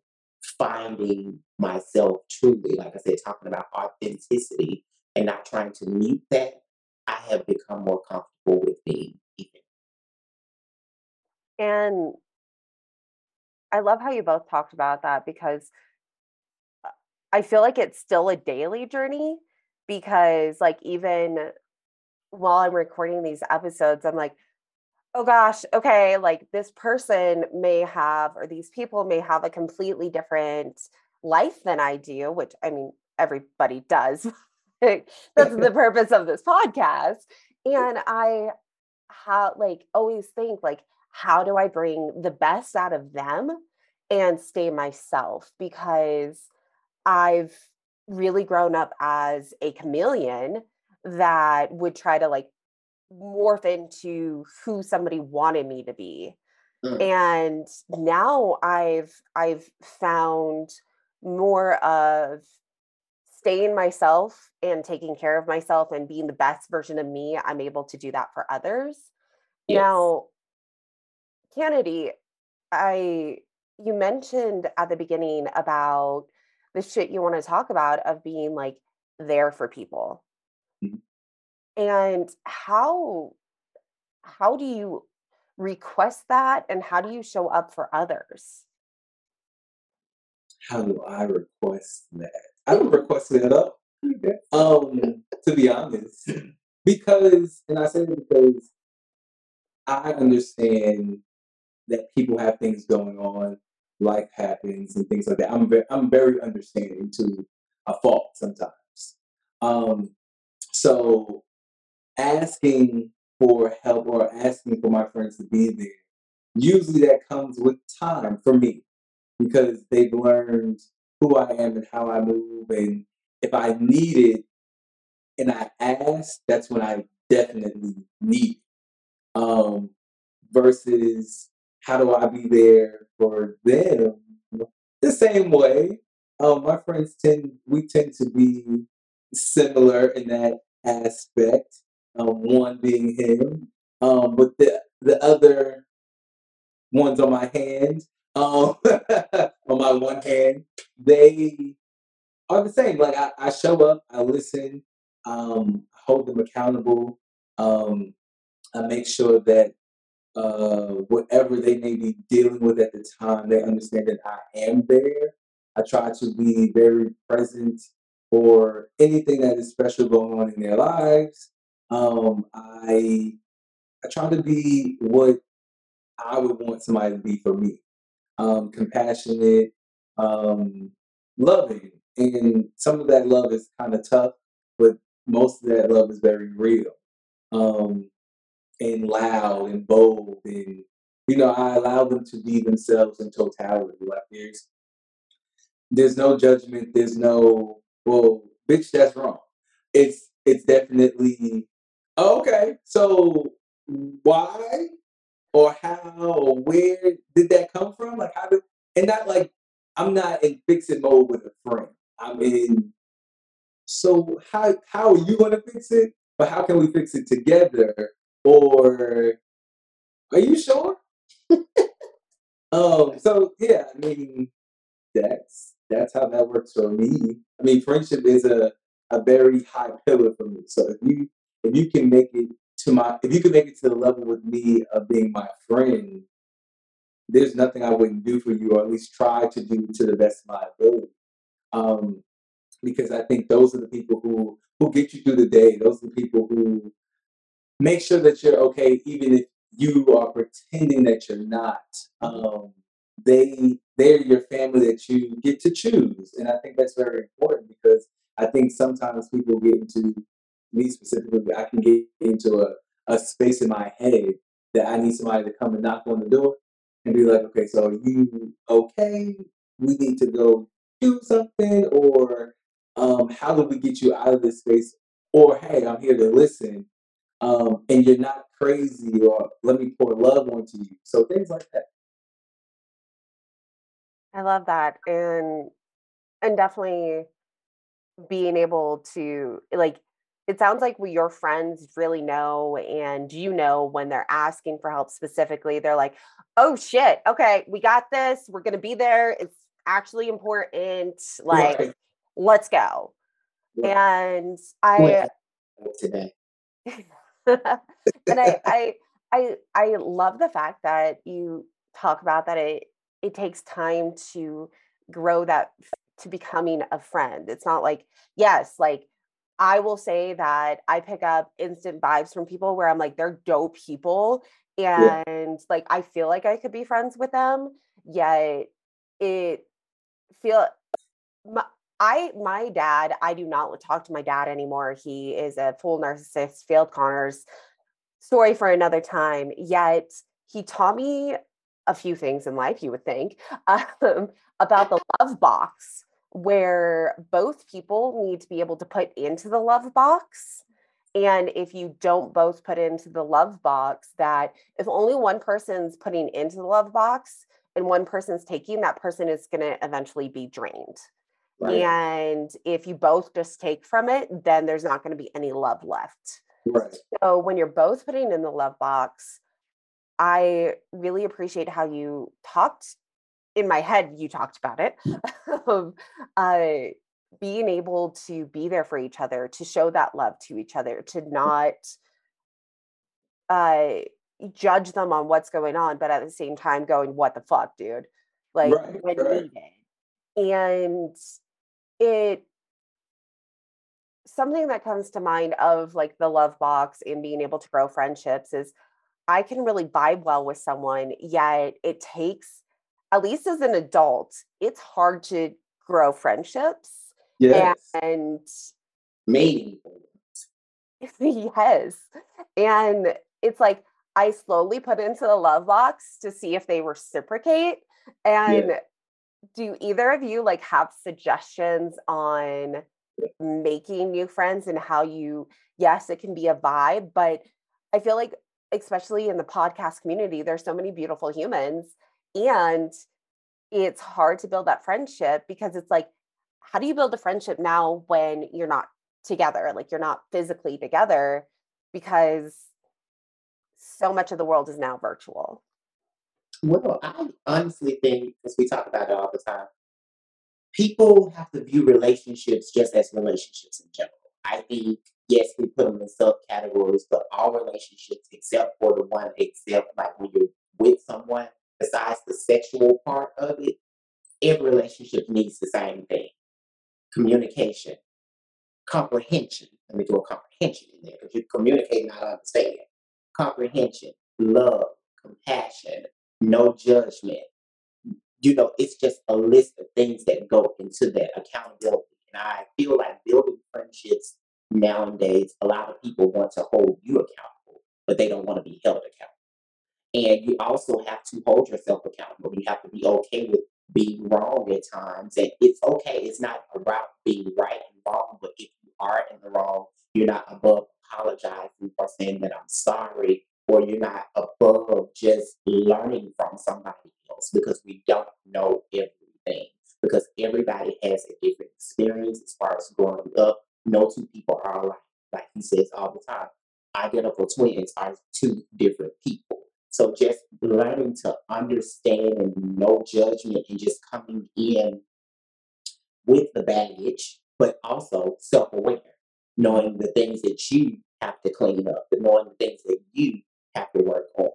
[0.58, 4.84] finding myself truly, like I said, talking about authenticity
[5.16, 6.54] and not trying to mute that,
[7.06, 9.18] I have become more comfortable with being.
[11.58, 12.14] And
[13.72, 15.70] I love how you both talked about that because
[16.84, 16.88] uh,
[17.32, 19.38] I feel like it's still a daily journey
[19.86, 21.50] because, like, even
[22.30, 24.34] while I'm recording these episodes, I'm like,
[25.14, 30.10] oh gosh, okay, like this person may have, or these people may have a completely
[30.10, 30.80] different
[31.22, 34.26] life than I do, which I mean, everybody does.
[35.36, 37.18] That's the purpose of this podcast.
[37.64, 38.48] And I
[39.08, 43.50] how like always think like how do I bring the best out of them
[44.10, 46.40] and stay myself because
[47.06, 47.56] I've
[48.06, 50.62] really grown up as a chameleon
[51.04, 52.48] that would try to like
[53.12, 56.34] morph into who somebody wanted me to be.
[56.84, 57.00] Mm.
[57.00, 60.70] And now I've I've found
[61.22, 62.40] more of
[63.44, 67.60] staying myself and taking care of myself and being the best version of me, I'm
[67.60, 68.96] able to do that for others.
[69.68, 69.82] Yes.
[69.82, 70.24] Now,
[71.54, 72.12] Kennedy,
[72.72, 73.38] I
[73.78, 76.24] you mentioned at the beginning about
[76.74, 78.76] the shit you want to talk about of being like
[79.18, 80.24] there for people.
[80.82, 81.82] Mm-hmm.
[81.82, 83.32] And how
[84.22, 85.04] how do you
[85.58, 88.64] request that and how do you show up for others?
[90.70, 92.53] How do I request that?
[92.66, 93.76] I don't request it up.
[94.52, 96.30] Um, to be honest,
[96.84, 98.70] because, and I say it because
[99.86, 101.18] I understand
[101.88, 103.58] that people have things going on,
[104.00, 105.52] life happens, and things like that.
[105.52, 107.46] I'm very, I'm very understanding to
[107.86, 108.72] a fault sometimes.
[109.60, 110.10] Um,
[110.72, 111.44] so
[112.18, 115.88] asking for help or asking for my friends to be there,
[116.54, 118.82] usually that comes with time for me
[119.38, 120.78] because they've learned
[121.24, 122.68] who I am and how I move.
[122.70, 123.06] And
[123.40, 124.44] if I need it
[125.38, 129.40] and I ask, that's when I definitely need it.
[129.40, 129.90] Um,
[130.52, 131.48] versus
[131.80, 134.20] how do I be there for them
[135.00, 135.98] the same way.
[136.38, 138.84] Um, my friends tend, we tend to be
[139.32, 141.74] similar in that aspect.
[142.16, 143.68] Um, one being him,
[144.00, 145.84] um, but the the other
[146.92, 148.76] ones on my hand um,
[149.68, 150.64] on my one hand,
[150.98, 151.74] they
[152.48, 152.98] are the same.
[152.98, 154.82] Like I, I show up, I listen,
[155.24, 157.18] um, hold them accountable.
[157.58, 158.14] Um,
[158.74, 159.74] I make sure that
[160.36, 164.84] uh, whatever they may be dealing with at the time, they understand that I am
[164.88, 165.34] there.
[165.76, 167.80] I try to be very present
[168.30, 171.50] for anything that is special going on in their lives.
[171.90, 173.34] Um, I
[174.04, 175.38] I try to be what
[176.18, 177.83] I would want somebody to be for me
[178.38, 179.72] um, compassionate,
[180.18, 180.90] um,
[181.38, 181.92] loving.
[182.16, 184.32] And some of that love is kind of tough,
[184.78, 186.92] but most of that love is very real
[187.52, 188.10] um,
[188.80, 190.38] and loud and bold.
[190.44, 190.84] And,
[191.26, 193.98] you know, I allow them to be themselves in totality.
[194.00, 194.68] Like there's,
[195.90, 196.94] there's no judgment.
[196.94, 199.38] There's no, well, bitch, that's wrong.
[199.92, 201.66] It's, it's definitely,
[202.18, 203.52] okay, so
[204.22, 204.86] why
[205.54, 206.98] or how or where
[207.34, 208.18] did that come from?
[208.18, 208.60] Like how did
[208.96, 209.52] and not like
[209.96, 211.88] I'm not in fixing mode with a friend.
[212.18, 212.92] I'm in
[213.86, 216.14] so how how are you gonna fix it?
[216.36, 218.10] But how can we fix it together?
[218.42, 219.34] Or
[220.32, 220.96] are you sure?
[222.72, 224.48] um so yeah, I mean
[225.14, 227.36] that's that's how that works for me.
[227.60, 228.72] I mean friendship is a
[229.10, 230.62] a very high pillar for me.
[230.66, 231.30] So if you
[231.62, 232.48] if you can make it
[232.84, 235.48] to my if you could make it to the level with me of being my
[235.68, 236.22] friend,
[237.28, 240.16] there's nothing I wouldn't do for you, or at least try to do to the
[240.16, 241.12] best of my ability.
[241.72, 242.22] Um,
[242.82, 245.76] because I think those are the people who who get you through the day.
[245.76, 246.92] Those are the people who
[247.80, 251.82] make sure that you're okay, even if you are pretending that you're not.
[252.20, 252.72] Um,
[253.24, 257.68] they they're your family that you get to choose, and I think that's very important
[257.68, 260.14] because I think sometimes people get into
[260.74, 262.74] me specifically, I can get into a,
[263.14, 264.34] a space in my head
[264.74, 266.56] that I need somebody to come and knock on the door
[267.04, 269.36] and be like, okay, so you okay?
[269.78, 270.68] We need to go
[271.00, 272.54] do something, or
[272.96, 274.96] um, how do we get you out of this space?
[275.32, 276.86] Or hey, I'm here to listen.
[277.42, 280.96] um, and you're not crazy or let me pour love onto you.
[281.04, 281.84] So things like that.
[284.34, 284.98] I love that.
[285.06, 285.70] And
[286.42, 287.24] and definitely
[288.28, 289.98] being able to like
[290.46, 294.90] it sounds like we, your friends really know and you know when they're asking for
[294.90, 296.14] help specifically they're like
[296.56, 301.78] oh shit okay we got this we're going to be there it's actually important like
[301.78, 301.92] Right.
[302.36, 303.12] let's go
[303.76, 303.90] Right.
[303.90, 305.28] and i
[305.98, 306.32] today.
[307.46, 307.80] and
[308.28, 308.94] I, I
[309.32, 312.84] I I love the fact that you talk about that it
[313.22, 314.70] it takes time to
[315.10, 315.72] grow that
[316.18, 317.48] to becoming a friend.
[317.48, 319.06] It's not like yes, like
[319.58, 323.40] I will say that I pick up instant vibes from people where I'm like they're
[323.46, 324.44] dope people
[324.76, 325.22] Yeah.
[325.26, 328.66] and like I feel like I could be friends with them, yet
[329.20, 329.66] it
[330.42, 330.66] feel
[331.46, 331.64] my,
[332.00, 334.96] I my dad, I do not talk to my dad anymore.
[335.02, 337.44] He is a full narcissist, failed Connors.
[338.18, 339.52] Story for another time.
[339.56, 340.10] Yet
[340.50, 341.36] he taught me
[341.86, 346.03] a few things in life, you would think, um, about the love box,
[346.34, 350.64] where both people need to be able to put into the love box.
[351.14, 355.96] And if you don't both put into the love box, that if only one person's
[355.96, 360.28] putting into the love box and one person's taking, that person is going to eventually
[360.28, 360.98] be drained.
[361.60, 361.76] Right.
[361.76, 365.52] And if you both just take from it, then there's not going to be any
[365.52, 366.40] love left.
[366.66, 366.94] Right.
[367.22, 369.38] So when you're both putting in the love box,
[370.18, 372.96] I really appreciate how you talked
[373.54, 374.96] in my head, you talked about it.
[375.66, 375.94] of
[376.36, 376.68] uh,
[377.40, 381.02] being able to be there for each other, to show that love to each other,
[381.02, 381.74] to not
[383.48, 383.94] uh,
[384.52, 387.76] judge them on what's going on, but at the same time going, what the fuck,
[387.76, 388.06] dude?
[388.54, 389.42] Like Right, when right.
[389.42, 389.70] needed.
[390.36, 391.16] And
[392.00, 392.44] it
[394.26, 397.88] something that comes to mind of like the love box and being able to grow
[397.88, 398.72] friendships is
[399.28, 402.62] I can really vibe well with someone, yet it takes,
[403.14, 405.52] at least as an adult, it's hard to
[405.86, 406.90] grow friendships.
[407.38, 407.78] Yes.
[408.02, 408.40] And
[409.24, 409.80] maybe.
[411.20, 411.96] yes.
[412.56, 413.84] And it's like
[414.16, 417.78] I slowly put into the love box to see if they reciprocate.
[418.24, 418.72] And
[419.54, 422.82] do either of you like have suggestions on
[423.38, 425.46] making new friends and how you
[425.78, 427.42] yes, it can be a vibe, but
[427.92, 428.34] I feel like
[428.72, 431.94] especially in the podcast community, there's so many beautiful humans
[432.34, 432.92] and
[433.70, 436.08] it's hard to build that friendship because it's like
[436.60, 438.86] how do you build a friendship now when you're not
[439.24, 441.46] together like you're not physically together
[441.92, 442.56] because
[443.76, 445.62] so much of the world is now virtual
[446.62, 449.66] Well, I honestly think, because we talk about it all the time,
[450.72, 454.14] people have to view relationships just as relationships in general.
[454.44, 459.30] I think, yes, we put them in subcategories, but all relationships, except for the one,
[459.36, 463.76] except like when you're with someone, besides the sexual part of it,
[464.42, 466.28] every relationship needs the same thing
[467.12, 467.94] communication,
[468.88, 469.68] comprehension.
[469.88, 472.76] Let me do a comprehension in there because you communicate, not understand.
[473.36, 474.86] Comprehension, love,
[475.22, 476.04] compassion,
[476.40, 477.38] no judgment.
[478.40, 482.04] You know, it's just a list of things that go into that accountability.
[482.32, 484.36] And I feel like building friendships
[484.70, 488.68] nowadays, a lot of people want to hold you accountable, but they don't want to
[488.68, 489.33] be held accountable.
[490.14, 492.54] And you also have to hold yourself accountable.
[492.54, 493.60] You have to be okay with
[493.92, 495.36] being wrong at times.
[495.36, 496.18] And it's okay.
[496.22, 500.26] It's not about being right and wrong, but if you are in the wrong, you're
[500.26, 506.58] not above apologizing or saying that I'm sorry, or you're not above just learning from
[506.58, 509.66] somebody else because we don't know everything.
[510.00, 513.62] Because everybody has a different experience as far as growing up.
[513.86, 514.98] No two people are alike.
[515.32, 516.48] Like he says all the time,
[516.94, 519.63] identical twins are two different people.
[519.94, 525.00] So just learning to understand and no judgment and just coming in
[526.26, 528.98] with the baggage, but also self aware,
[529.56, 533.42] knowing the things that you have to clean up, and knowing the things that you
[533.76, 534.50] have to work on.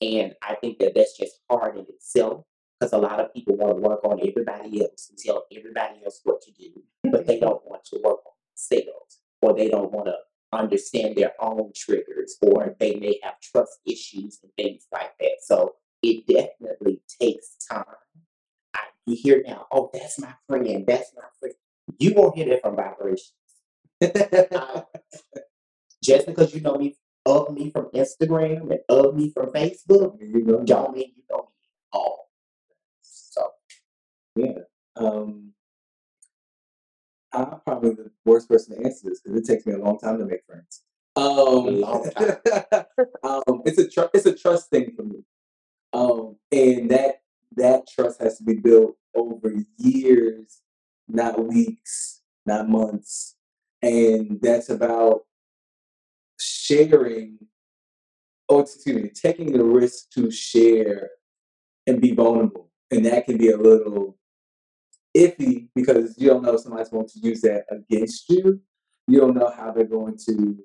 [0.00, 2.44] And I think that that's just hard in itself
[2.78, 6.20] because a lot of people want to work on everybody else and tell everybody else
[6.22, 6.70] what to do,
[7.10, 10.14] but they don't want to work on themselves or they don't want to
[10.54, 15.36] understand their own triggers or they may have trust issues and things like that.
[15.42, 17.84] So it definitely takes time.
[18.74, 21.54] I, you hear now, oh, that's my friend, that's my friend.
[21.98, 23.32] You won't hear that from vibrations.
[24.02, 24.82] Uh,
[26.02, 30.44] just because you know me of me from Instagram and of me from Facebook, you
[30.44, 32.28] know, don't mean you know me at all.
[33.00, 33.48] So
[34.36, 34.58] yeah.
[34.96, 35.53] Um,
[37.34, 40.18] I'm probably the worst person to answer this because it takes me a long time
[40.18, 40.82] to make friends.
[41.16, 42.36] Um, long time.
[43.22, 45.24] um, it's a tr- it's a trust thing for me,
[45.92, 47.22] um, and that
[47.56, 50.60] that trust has to be built over years,
[51.08, 53.36] not weeks, not months,
[53.82, 55.22] and that's about
[56.40, 57.38] sharing.
[58.48, 61.10] Oh, excuse me, taking the risk to share
[61.86, 64.18] and be vulnerable, and that can be a little
[65.16, 68.60] iffy because you don't know if somebody's going to use that against you.
[69.06, 70.58] You don't know how they're going to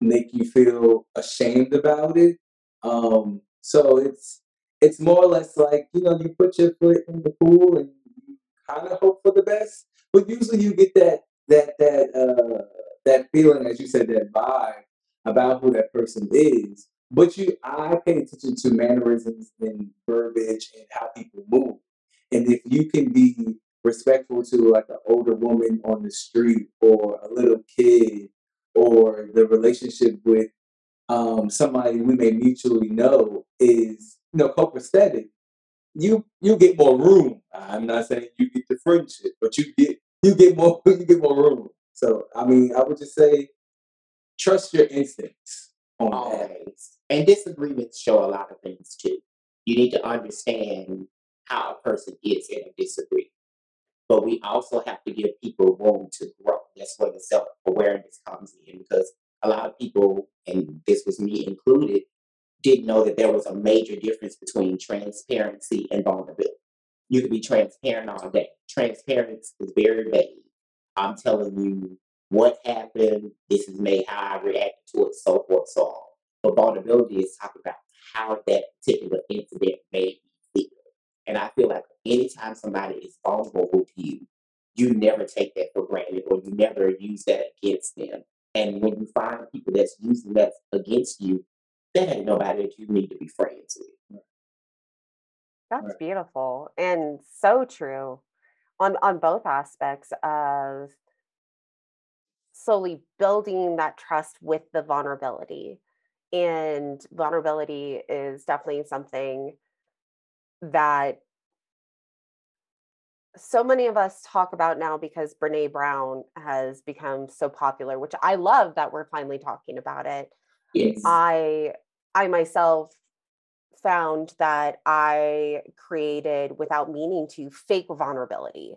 [0.00, 2.36] make you feel ashamed about it.
[2.82, 4.40] Um, so it's
[4.80, 7.90] it's more or less like you know you put your foot in the pool and
[8.26, 8.36] you
[8.68, 12.64] kind of hope for the best, but usually you get that that that uh,
[13.04, 14.82] that feeling, as you said, that vibe
[15.24, 16.88] about who that person is.
[17.10, 21.76] But you, I pay attention to mannerisms and verbiage and how people move,
[22.32, 23.36] and if you can be
[23.84, 28.28] respectful to like an older woman on the street or a little kid
[28.74, 30.48] or the relationship with
[31.08, 35.28] um, somebody we may mutually know is you know copacetic,
[35.94, 37.42] you you get more room.
[37.52, 41.20] I'm not saying you get the friendship, but you get you get more you get
[41.20, 41.68] more room.
[41.92, 43.48] So I mean, I would just say
[44.38, 46.16] trust your instincts on that.
[46.16, 46.98] Always.
[47.10, 49.18] And disagreements show a lot of things too.
[49.66, 51.06] You need to understand
[51.44, 53.31] how a person is in a disagreement.
[54.12, 56.58] But we also have to give people room to grow.
[56.76, 59.10] That's where the self awareness comes in because
[59.42, 62.02] a lot of people, and this was me included,
[62.62, 66.52] didn't know that there was a major difference between transparency and vulnerability.
[67.08, 68.50] You can be transparent all day.
[68.68, 70.44] Transparency is very vague.
[70.94, 71.98] I'm telling you
[72.28, 76.02] what happened, this is me, how I reacted to it, so forth, so on.
[76.42, 77.76] But vulnerability is talking about
[78.12, 80.68] how that particular incident made me feel.
[81.26, 84.26] And I feel like anytime somebody is vulnerable to you,
[84.74, 88.22] you never take that for granted or you never use that against them.
[88.54, 91.44] And when you find people that's using that against you,
[91.94, 94.20] that ain't nobody that you need to be friends with.
[95.70, 95.98] That's Right.
[95.98, 98.20] beautiful and so true
[98.78, 100.90] on on both aspects of
[102.52, 105.80] slowly building that trust with the vulnerability.
[106.32, 109.56] And vulnerability is definitely something
[110.62, 111.20] that
[113.36, 118.12] so many of us talk about now because Brene Brown has become so popular, which
[118.22, 120.30] I love that we're finally talking about it.
[120.74, 121.02] Yes.
[121.04, 121.74] I
[122.14, 122.92] I myself
[123.82, 128.74] found that I created without meaning to fake vulnerability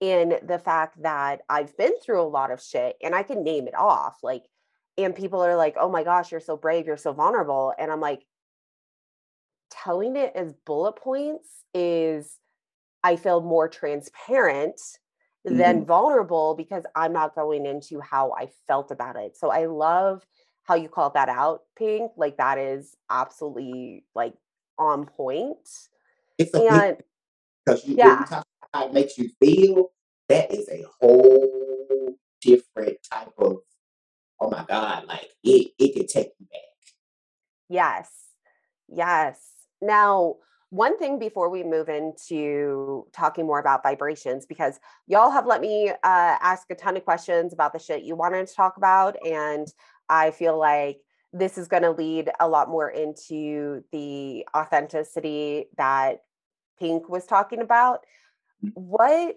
[0.00, 3.68] in the fact that I've been through a lot of shit and I can name
[3.68, 4.42] it off like
[4.98, 8.00] and people are like, "Oh my gosh, you're so brave, you're so vulnerable." And I'm
[8.00, 8.26] like
[9.70, 12.36] telling it as bullet points is
[13.04, 14.80] I feel more transparent
[15.44, 15.86] than mm-hmm.
[15.86, 19.36] vulnerable because I'm not going into how I felt about it.
[19.36, 20.24] So I love
[20.64, 22.12] how you called that out, Pink.
[22.16, 24.34] Like that is absolutely like
[24.78, 25.68] on point.
[26.38, 26.96] It's a And
[27.64, 29.90] because you, yeah, you talk about how it makes you feel,
[30.28, 33.58] that is a whole different type of
[34.40, 36.60] oh my god, like it it can take you back.
[37.68, 38.10] yes,
[38.88, 39.40] yes.
[39.80, 40.36] Now,
[40.72, 45.90] one thing before we move into talking more about vibrations, because y'all have let me
[45.90, 49.14] uh, ask a ton of questions about the shit you wanted to talk about.
[49.22, 49.70] And
[50.08, 56.22] I feel like this is going to lead a lot more into the authenticity that
[56.78, 58.06] Pink was talking about.
[58.72, 59.36] What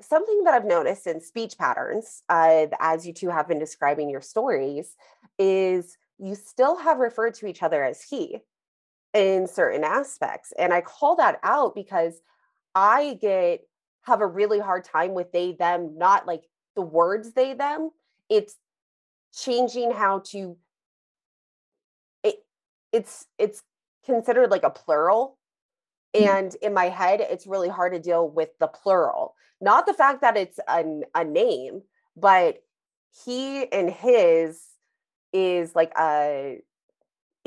[0.00, 4.20] something that I've noticed in speech patterns, uh, as you two have been describing your
[4.20, 4.94] stories,
[5.40, 8.38] is you still have referred to each other as he
[9.14, 10.52] in certain aspects.
[10.58, 12.20] And I call that out because
[12.74, 13.62] I get
[14.02, 16.44] have a really hard time with they them, not like
[16.76, 17.90] the words they them.
[18.28, 18.56] It's
[19.34, 20.56] changing how to
[22.22, 22.36] it
[22.92, 23.62] it's it's
[24.04, 25.38] considered like a plural
[26.16, 26.26] Mm.
[26.26, 30.22] and in my head it's really hard to deal with the plural not the fact
[30.22, 31.82] that it's a, a name
[32.16, 32.62] but
[33.24, 34.62] he and his
[35.32, 36.60] is like a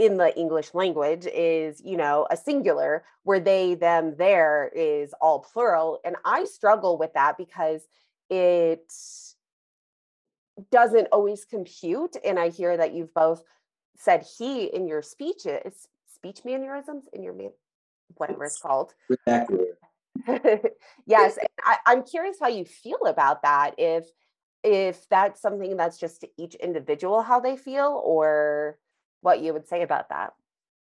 [0.02, 5.40] in the english language is you know a singular where they them there is all
[5.40, 6.00] plural.
[6.04, 7.82] And i struggle with that because
[8.30, 8.92] it
[10.72, 12.16] doesn't always compute.
[12.26, 13.44] And i hear that you've both
[13.96, 15.70] said he in your speeches eh,
[16.16, 17.52] speech mannerisms in your man
[18.16, 18.94] whatever it's called.
[19.08, 19.78] Vernacular.
[21.08, 24.06] yes and I, i'm curious how you feel about that if
[24.64, 28.78] if that's something that's just to each individual how they feel or
[29.22, 30.34] what you would say about that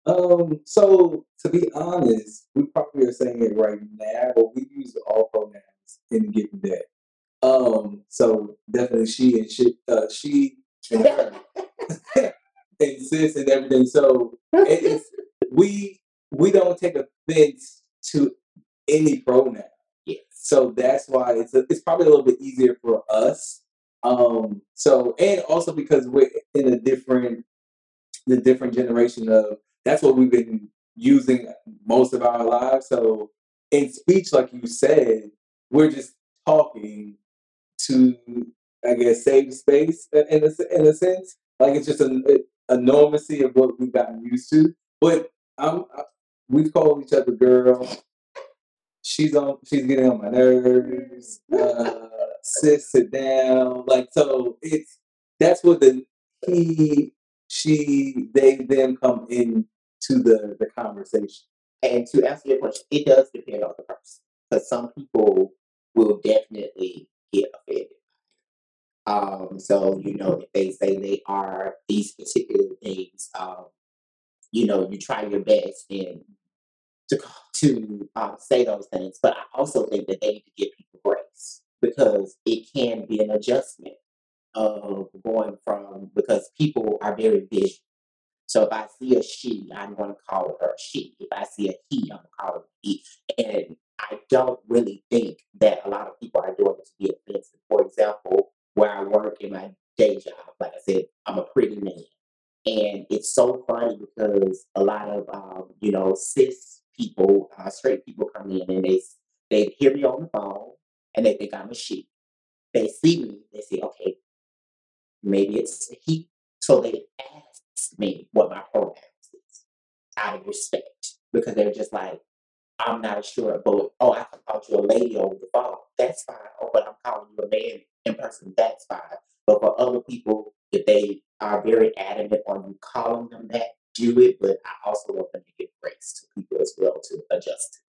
[0.07, 4.97] Um, so to be honest, we probably are saying it right now, but we use
[5.07, 5.63] all pronouns
[6.11, 6.83] in a given day.
[7.43, 10.57] Um, so definitely she and she, uh, she
[10.91, 11.33] and her.
[12.81, 13.87] and sis and everything.
[13.87, 15.11] So it, it's
[15.51, 16.01] we
[16.31, 18.33] we don't take offense to
[18.89, 19.63] any pronoun.
[20.07, 20.19] Yes.
[20.31, 23.63] So that's why it's a, it's probably a little bit easier for us.
[24.03, 27.45] Um, so and also because we're in a different
[28.27, 31.53] the different generation of that's what we've been using
[31.85, 32.89] most of our lives.
[32.89, 33.31] So
[33.71, 35.31] in speech, like you said,
[35.71, 36.15] we're just
[36.47, 37.17] talking
[37.79, 38.17] to
[38.87, 41.37] I guess save space in a in a sense.
[41.59, 42.43] Like it's just a,
[42.77, 44.75] normalcy of what we've gotten used to.
[45.01, 46.03] But I'm I,
[46.49, 47.89] we call each other girl.
[49.03, 49.59] She's on.
[49.65, 51.41] She's getting on my nerves.
[51.53, 52.09] Uh,
[52.43, 53.85] sis, sit down.
[53.87, 54.99] Like so, it's
[55.39, 56.05] that's what the
[56.47, 57.13] he,
[57.55, 59.65] she, they, them come into
[60.09, 61.45] the the conversation.
[61.85, 64.23] And to answer your question, it does depend on the person.
[64.51, 65.53] Because some people
[65.95, 67.87] will definitely get offended.
[69.07, 73.67] Um, so you know, if they say they are these particular things, um,
[74.51, 76.23] you know, you try your best and
[77.11, 77.23] to
[77.61, 79.21] to uh, say those things.
[79.23, 83.21] But I also think that they need to give people grace because it can be
[83.21, 83.95] an adjustment
[84.55, 87.79] of going from because people are very visual.
[88.47, 91.17] So if I see a she, I'm going to call her she.
[91.19, 93.05] If I see a he, I'm going to call him a he.
[93.39, 97.11] And I don't really think that a lot of people are doing it to be
[97.11, 97.59] offensive.
[97.69, 101.77] For example, where I work in my day job, like I said, I'm a pretty
[101.77, 102.05] man.
[102.67, 108.05] And it's so funny because a lot of um, you know cis people, uh, straight
[108.07, 109.01] people come in and they
[109.51, 110.71] they hear me on the phone
[111.15, 112.09] and they think I'm a she.
[112.73, 114.17] They see me, they say, okay,
[115.25, 116.29] maybe it's a he.
[116.61, 118.99] So they ask me what my pronouns
[119.33, 119.65] is
[120.17, 122.21] out of respect because they're just like,
[122.79, 125.77] I'm not sure, but oh, I called you a lady over the phone.
[125.97, 126.37] That's fine.
[126.61, 128.55] Oh, but I'm calling you a man in person.
[128.57, 129.01] That's fine.
[129.47, 134.19] But for other people, if they are very adamant on you calling them that, do
[134.21, 134.39] it.
[134.41, 137.81] But I also want them to give grace to people as well to adjust.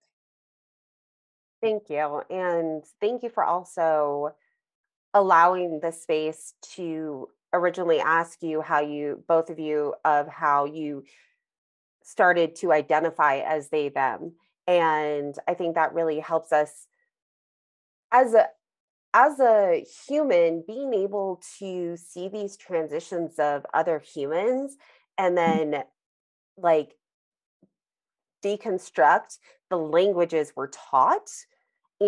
[1.62, 2.22] Thank you.
[2.30, 4.36] And thank you for also
[5.16, 11.06] allowing the space to originally ask you how you, both of you, of how you
[12.04, 14.34] started to identify as they, them.
[14.68, 16.88] And I think that really helps us
[18.12, 18.48] as a
[19.14, 24.78] as a human being able to see these transitions of other humans
[25.18, 25.84] and then
[26.58, 26.96] like
[28.44, 29.38] deconstruct
[29.70, 31.30] the languages we're taught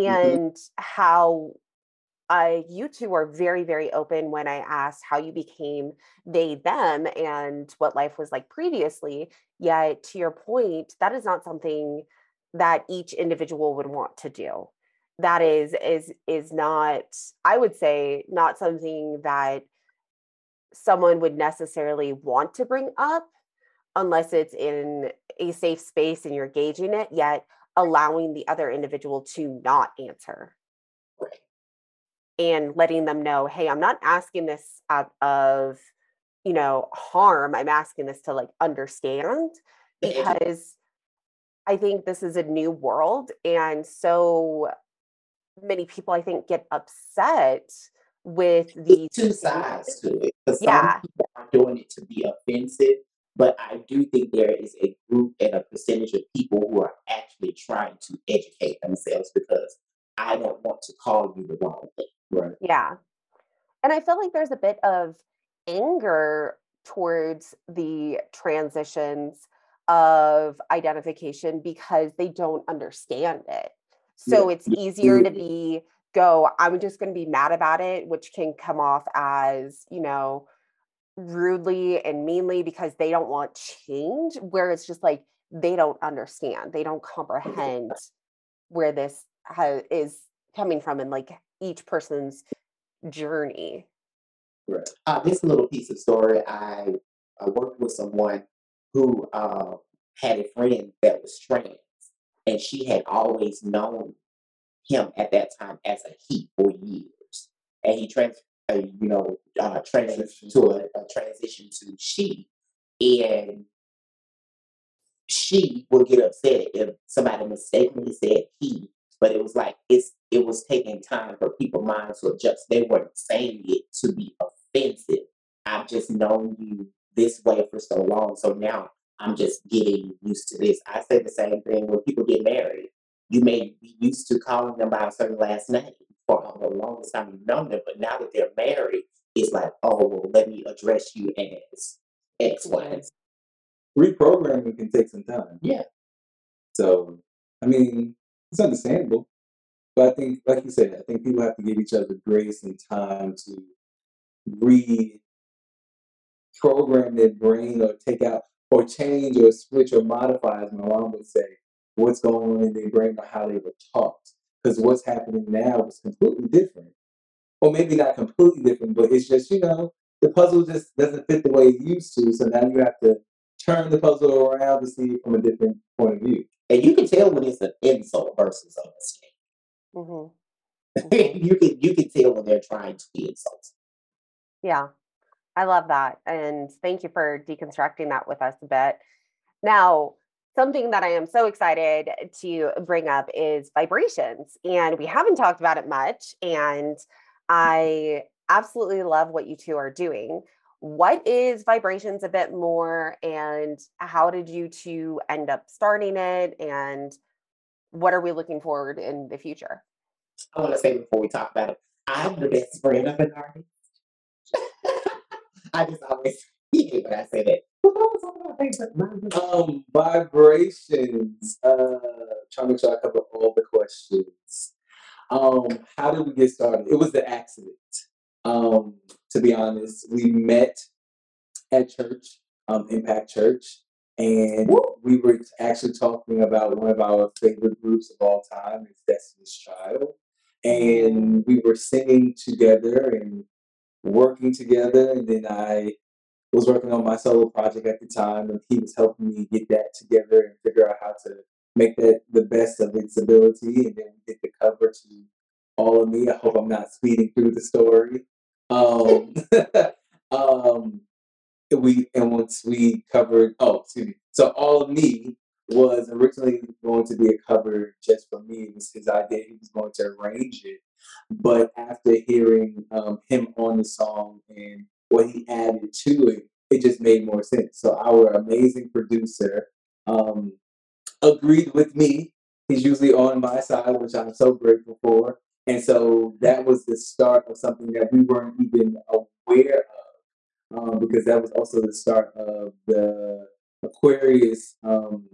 [0.06, 0.44] Mhm.
[0.46, 1.54] and how
[2.68, 5.94] you two are very, very open when I asked how you became
[6.26, 9.30] they, them, and what life was like previously.
[9.60, 12.04] Yet, to your point, that is not something
[12.54, 14.68] that each individual would want to do.
[15.20, 17.04] That is is is not,
[17.46, 19.64] I would say, not something that
[20.74, 23.28] someone would necessarily want to bring up
[23.96, 29.22] unless it's in a safe space and you're gauging it, yet allowing the other individual
[29.22, 30.56] to not answer
[31.20, 31.40] Right.
[32.40, 35.80] And letting them know, hey, I'm not asking this out of,
[36.44, 37.56] you know, harm.
[37.56, 39.52] I'm asking this to like understand
[40.02, 40.76] because
[41.66, 43.32] I think this is a new world.
[43.44, 44.70] And so
[45.62, 47.70] many people, I think, get upset
[48.24, 51.00] with the two sides to it because some Yeah.
[51.00, 52.98] people are doing it to be offensive,
[53.36, 56.96] but I do think there is a group and a percentage of people who are
[57.08, 59.78] actually trying to educate themselves because
[60.18, 62.08] I don't want to call you the wrong thing.
[62.32, 62.54] Right.
[62.62, 62.96] Yeah.
[63.84, 65.16] And I feel like there's a bit of
[65.68, 69.48] anger towards the transitions
[69.88, 73.70] of identification because they don't understand it.
[74.16, 74.56] So Yeah.
[74.56, 78.54] it's easier to be go, I'm just going to be mad about it, which can
[78.54, 80.48] come off as, you know,
[81.16, 86.74] rudely and meanly because they don't want change, where it's just like they don't understand,
[86.74, 87.92] they don't comprehend
[88.70, 90.20] where this ha- is
[90.56, 91.30] coming from and like
[91.62, 92.44] each person's
[93.10, 93.88] journey.
[94.68, 94.90] Right.
[95.06, 96.96] Uh, this little piece of story, I,
[97.40, 98.44] I worked with someone
[98.94, 99.76] who uh,
[100.18, 101.78] had a friend that was trans,
[102.46, 104.16] and she had always known
[104.88, 107.50] him at that time as a he for years,
[107.84, 108.38] and he trans,
[108.70, 112.48] uh, you know, uh, transitioned to a, a transition to she,
[113.00, 113.66] and
[115.28, 118.90] she would get upset if somebody mistakenly said he,
[119.20, 122.66] but it was like it's it was taking time for people's minds to adjust.
[122.70, 125.26] They weren't saying it to be offensive.
[125.66, 130.50] I've just known you this way for so long, so now I'm just getting used
[130.50, 130.80] to this.
[130.86, 132.90] I say the same thing when people get married.
[133.30, 135.92] You may be used to calling them by a certain last name
[136.28, 139.04] for the longest time you've known them, but now that they're married,
[139.36, 141.98] it's like, oh well, let me address you as
[142.40, 143.12] X, Y, and Z.
[143.98, 145.60] Reprogramming can take some time.
[145.62, 145.84] Yeah.
[146.74, 147.20] So,
[147.64, 148.16] I mean,
[148.52, 149.28] it's understandable.
[149.96, 152.64] But I think, like you said, I think people have to give each other grace
[152.64, 153.64] and time to
[154.48, 155.20] reprogram
[157.16, 161.26] their brain or take out or change or switch or modify, as my mom would
[161.26, 161.58] say,
[161.96, 164.20] what's going on in their brain or how they were taught.
[164.64, 166.90] Because what's happening now is completely different.
[167.60, 171.44] Or maybe not completely different, but it's just, you know, the puzzle just doesn't fit
[171.44, 172.32] the way it used to.
[172.34, 173.18] So now you have to
[173.64, 176.46] turn the puzzle around to see it from a different point of view.
[176.70, 179.34] And you can tell when it's an insult versus a mistake.
[179.94, 180.28] hmm
[181.12, 183.76] you can you can tell when they're trying to be insulting.
[184.64, 184.88] Yeah,
[185.56, 186.20] I love that.
[186.26, 188.98] And thank you for deconstructing that with us a bit.
[189.62, 190.16] Now,
[190.56, 192.10] something that I am so excited
[192.42, 194.58] to bring up is vibrations.
[194.66, 196.34] And we haven't talked about it much.
[196.42, 196.98] And
[197.48, 200.42] I absolutely love what you two are doing.
[200.80, 203.18] What is vibrations a bit more?
[203.24, 206.56] And how did you two end up starting it?
[206.60, 207.12] And
[207.92, 209.84] what are we looking forward in the future?
[210.56, 213.32] I want to say before we talk about it, I'm the best friend of an
[213.36, 213.66] artist.
[215.74, 216.38] I just always
[216.72, 217.62] hate when I say that.
[217.84, 219.30] Well, no one's talking about things like mine.
[219.42, 221.58] Um, vibrations.
[221.64, 222.00] Uh,
[222.52, 224.74] trying to make sure I cover all the questions.
[225.30, 225.68] Um,
[225.98, 226.88] how did we get started?
[226.90, 227.76] It was the accident.
[228.46, 228.96] Um,
[229.32, 230.80] to be honest, we met
[231.72, 233.80] at church, um, Impact Church,
[234.18, 234.68] and
[235.04, 239.54] we were actually talking about one of our favorite groups of all time, is Destiny's
[239.54, 240.14] Child,
[240.64, 243.44] and we were singing together and
[244.04, 245.94] working together, and then I
[246.54, 249.68] was working on my solo project at the time, and he was helping me get
[249.70, 251.36] that together and figure out how to
[251.76, 253.86] make that the best of its ability.
[253.86, 255.24] And then we did the cover to
[255.76, 256.30] All of Me.
[256.30, 258.26] I hope I'm not speeding through the story.
[258.70, 259.34] Um,
[260.32, 261.02] um,
[261.72, 264.14] we and once we covered, oh, excuse me.
[264.32, 265.36] So All of Me
[265.70, 268.64] was originally going to be a cover just for me.
[268.64, 269.44] It was his idea.
[269.48, 270.80] He was going to arrange it,
[271.30, 276.82] but after hearing um, him on the song and what he added to it, it
[276.82, 277.80] just made more sense.
[277.80, 279.68] So our amazing producer
[280.06, 280.54] um,
[281.22, 282.34] agreed with me.
[282.68, 285.40] He's usually on my side, which I'm so grateful for.
[285.68, 289.84] And so that was the start of something that we weren't even aware
[290.72, 293.48] of, um, because that was also the start of the
[293.84, 294.76] Aquarius.
[294.82, 295.26] Um,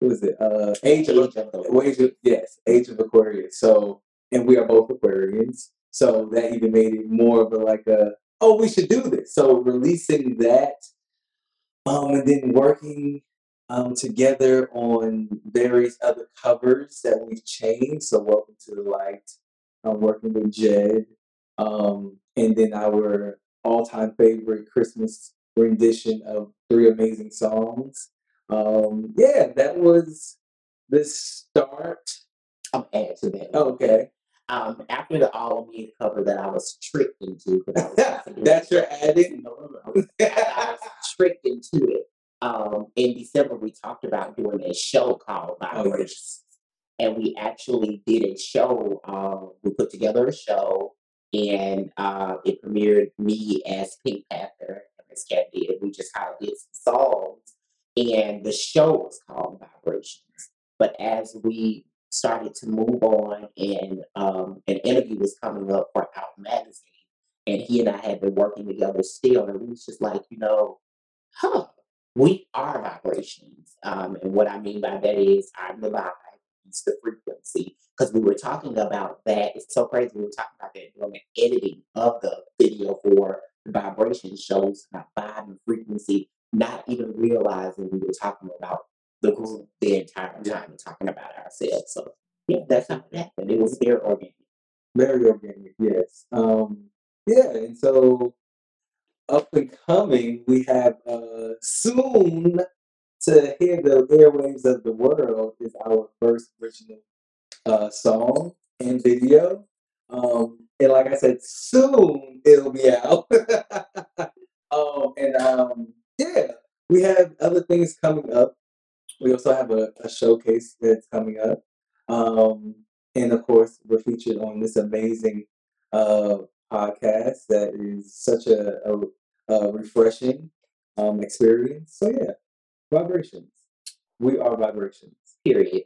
[0.00, 0.36] what was it?
[0.40, 3.60] Uh, Age of Age of Age of, yes, Age of Aquarius.
[3.60, 4.02] So,
[4.32, 8.10] and we are both Aquarians, so that even made it more of a like a
[8.40, 9.34] oh, we should do this.
[9.34, 10.84] So releasing that,
[11.86, 13.22] um, and then working
[13.68, 18.02] um, together on various other covers that we've changed.
[18.02, 19.30] So Welcome to the Light,
[19.84, 21.06] um, working with Jed,
[21.58, 28.10] um, and then our all-time favorite Christmas rendition of three amazing songs.
[28.50, 30.36] Um, yeah, that was
[30.88, 32.10] the start.
[32.72, 33.54] I'm add to that.
[33.56, 34.10] Okay,
[34.48, 38.70] Um, after the All of Me cover that I was tricked into, I was that's
[38.70, 39.42] your adding.
[39.44, 40.04] No, no, no.
[40.20, 40.78] I was
[41.16, 42.02] tricked into it.
[42.42, 45.84] Um, in December, we talked about doing a show called Oh.
[45.84, 46.43] Vibrations.
[46.98, 49.00] And we actually did a show.
[49.04, 50.92] Um, we put together a show
[51.32, 55.76] and uh, it premiered me as Pink Panther and Miss Cat did.
[55.82, 57.54] We just kind of did some songs.
[57.96, 60.50] And the show was called Vibrations.
[60.78, 66.08] But as we started to move on and um, an interview was coming up for
[66.16, 66.84] Out Magazine,
[67.46, 70.38] and he and I had been working together still, and we was just like, you
[70.38, 70.78] know,
[71.34, 71.66] huh,
[72.14, 73.76] we are vibrations.
[73.82, 76.12] Um, and what I mean by that is I'm the vibe,
[76.64, 77.76] the frequency.
[77.96, 79.54] Because we were talking about that.
[79.54, 80.12] It's so crazy.
[80.14, 84.86] We were talking about that during the editing of the video for the vibration shows
[84.92, 88.80] about vibe and frequency, not even realizing we were talking about
[89.22, 91.92] the group the entire time and talking about ourselves.
[91.92, 92.12] So
[92.48, 93.50] yeah, that's how it happened.
[93.50, 94.34] It was very organic.
[94.96, 96.26] Very organic, yes.
[96.30, 96.88] Um,
[97.26, 98.34] yeah, and so
[99.28, 102.60] up and coming, we have uh, soon
[103.24, 107.00] to hear the airwaves of the world is our first original
[107.66, 109.64] uh, song and video.
[110.10, 113.26] Um, and like I said, soon it'll be out.
[114.70, 116.52] um, and um, yeah,
[116.90, 118.56] we have other things coming up.
[119.20, 121.62] We also have a, a showcase that's coming up.
[122.08, 122.74] Um,
[123.14, 125.44] and of course, we're featured on this amazing
[125.92, 126.38] uh,
[126.72, 130.50] podcast that is such a, a, a refreshing
[130.96, 131.96] um, experience.
[131.96, 132.32] So, yeah,
[132.94, 133.50] vibrations.
[134.18, 135.16] We are vibrations.
[135.44, 135.84] Period.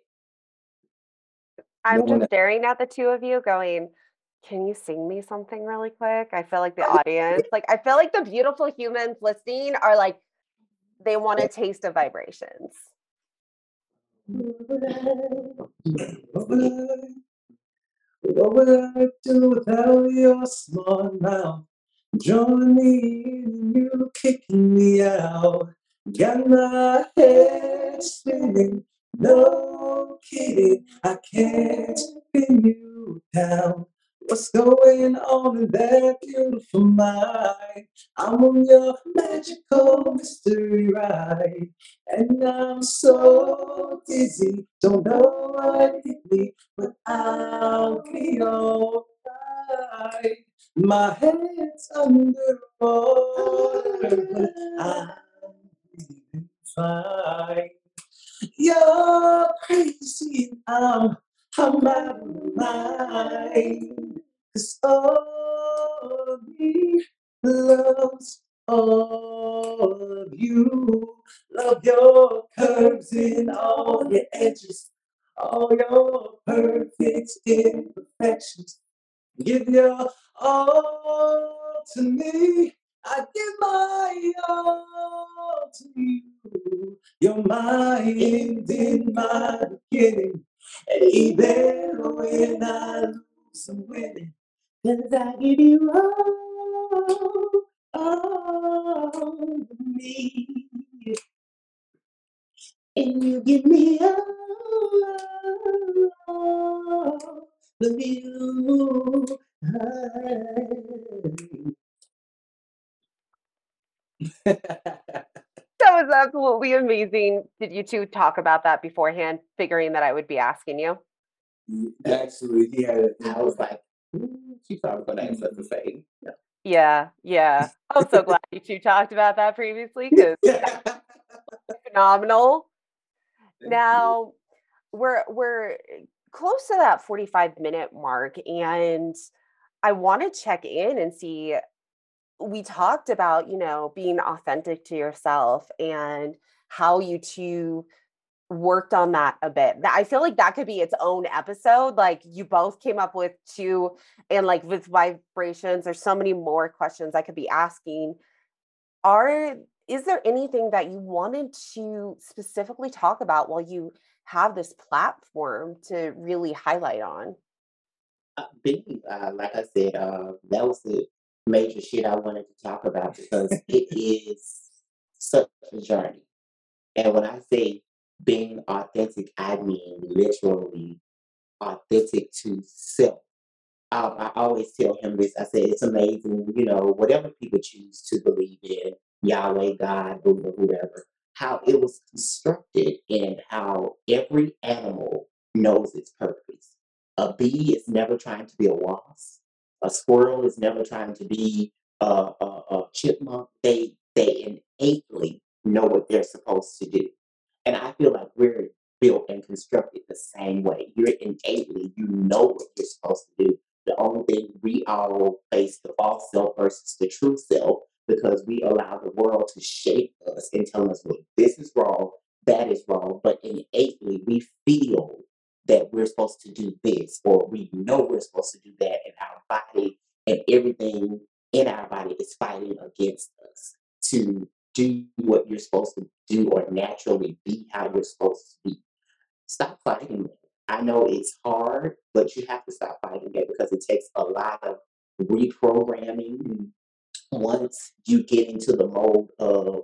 [1.84, 3.90] I'm No just staring at the two of you going,
[4.46, 6.28] Can you sing me something really quick?
[6.32, 10.18] I feel like the audience, like I feel like the beautiful humans listening are like
[11.04, 12.72] they want a taste of vibrations.
[18.22, 21.64] What would I do without your smart mouth?
[22.22, 22.98] Drawing me
[23.44, 25.70] in, you kicking me out.
[26.16, 28.84] Got my head spinning,
[29.18, 30.84] no kidding.
[31.04, 32.00] I can't
[32.32, 33.86] pin you down.
[34.20, 37.86] What's going on in that beautiful mind?
[38.16, 41.68] I'm on your magical mystery ride,
[42.06, 49.04] and I'm so dizzy, don't know what hit me, but I'll be alright.
[50.76, 55.10] My head's under water, but I'm
[58.56, 61.16] You're crazy I'm,
[61.58, 64.20] I'm out of my mind.
[64.54, 67.04] Cause all me
[67.42, 71.16] loves all of you.
[71.52, 74.90] Love your curves and all your edges,
[75.36, 78.80] all your perfect imperfections.
[79.42, 80.08] Give your
[80.40, 82.76] all to me.
[83.04, 85.26] I give my all
[85.74, 86.98] to you.
[87.20, 90.44] You're my end in my beginning.
[90.88, 94.34] And even when I lose, I'm winning.
[94.86, 97.62] Cause I give you all,
[97.94, 100.68] all of me.
[102.96, 103.98] And you give me
[106.28, 107.42] all
[107.82, 109.38] of you.
[116.00, 117.44] Was absolutely amazing.
[117.58, 120.98] Did you two talk about that beforehand, figuring that I would be asking you?
[122.06, 123.80] Actually, he had a I was like,
[124.14, 126.04] "Mm, she probably gonna ask us the same.
[126.22, 126.30] Yeah.
[126.64, 127.68] Yeah, yeah.
[127.90, 130.36] I'm so glad you two talked about that previously because
[131.88, 132.68] phenomenal.
[133.60, 133.70] Thank you.
[133.70, 134.32] Now
[134.92, 135.78] we're we're
[136.30, 139.16] close to that 45 minute mark and
[139.82, 141.56] I want to check in and see
[142.40, 146.36] we talked about, you know, being authentic to yourself and
[146.68, 147.86] how you two
[148.50, 149.76] worked on that a bit.
[149.84, 151.96] I feel like that could be its own episode.
[151.96, 153.96] Like you both came up with two
[154.30, 158.14] and like with vibrations, there's so many more questions I could be asking.
[159.04, 163.92] Are is there anything that you wanted to specifically talk about while you
[164.24, 167.34] have this platform to really highlight on?
[168.36, 171.06] Uh, being, uh, like I said, uh, that was the
[171.48, 174.60] major shit I wanted to talk about because it is
[175.18, 176.22] such a journey.
[176.96, 177.82] And when I say
[178.22, 181.00] being authentic, I mean literally
[181.60, 183.20] authentic to self.
[183.90, 185.32] Um, I always tell him this.
[185.38, 188.92] I said it's amazing, you know, whatever people choose to believe in,
[189.22, 196.74] Yahweh, God, Buddha, whoever, how it was constructed and how every animal knows its purpose.
[197.16, 199.37] A bee is never trying to be a wasp.
[199.82, 203.48] A squirrel is never trying to be a, a, a chipmunk.
[203.62, 207.08] They they innately know what they're supposed to do.
[207.64, 208.70] And I feel like we're
[209.00, 210.88] built and constructed the same way.
[210.94, 213.58] You're innately, you know what you're supposed to do.
[213.86, 218.62] The only thing we all face the false self versus the true self because we
[218.62, 222.10] allow the world to shape us and tell us, well, this is wrong,
[222.46, 223.20] that is wrong.
[223.22, 225.20] But innately, we feel
[225.68, 229.14] that we're supposed to do this, or we know we're supposed to do that, and
[229.20, 231.20] our body and everything
[231.52, 236.66] in our body is fighting against us to do what you're supposed to do or
[236.70, 238.80] naturally be how you're supposed to be.
[239.46, 240.38] Stop fighting it.
[240.68, 244.22] I know it's hard, but you have to stop fighting it because it takes a
[244.22, 244.76] lot of
[245.20, 246.68] reprogramming
[247.32, 249.82] once you get into the mode of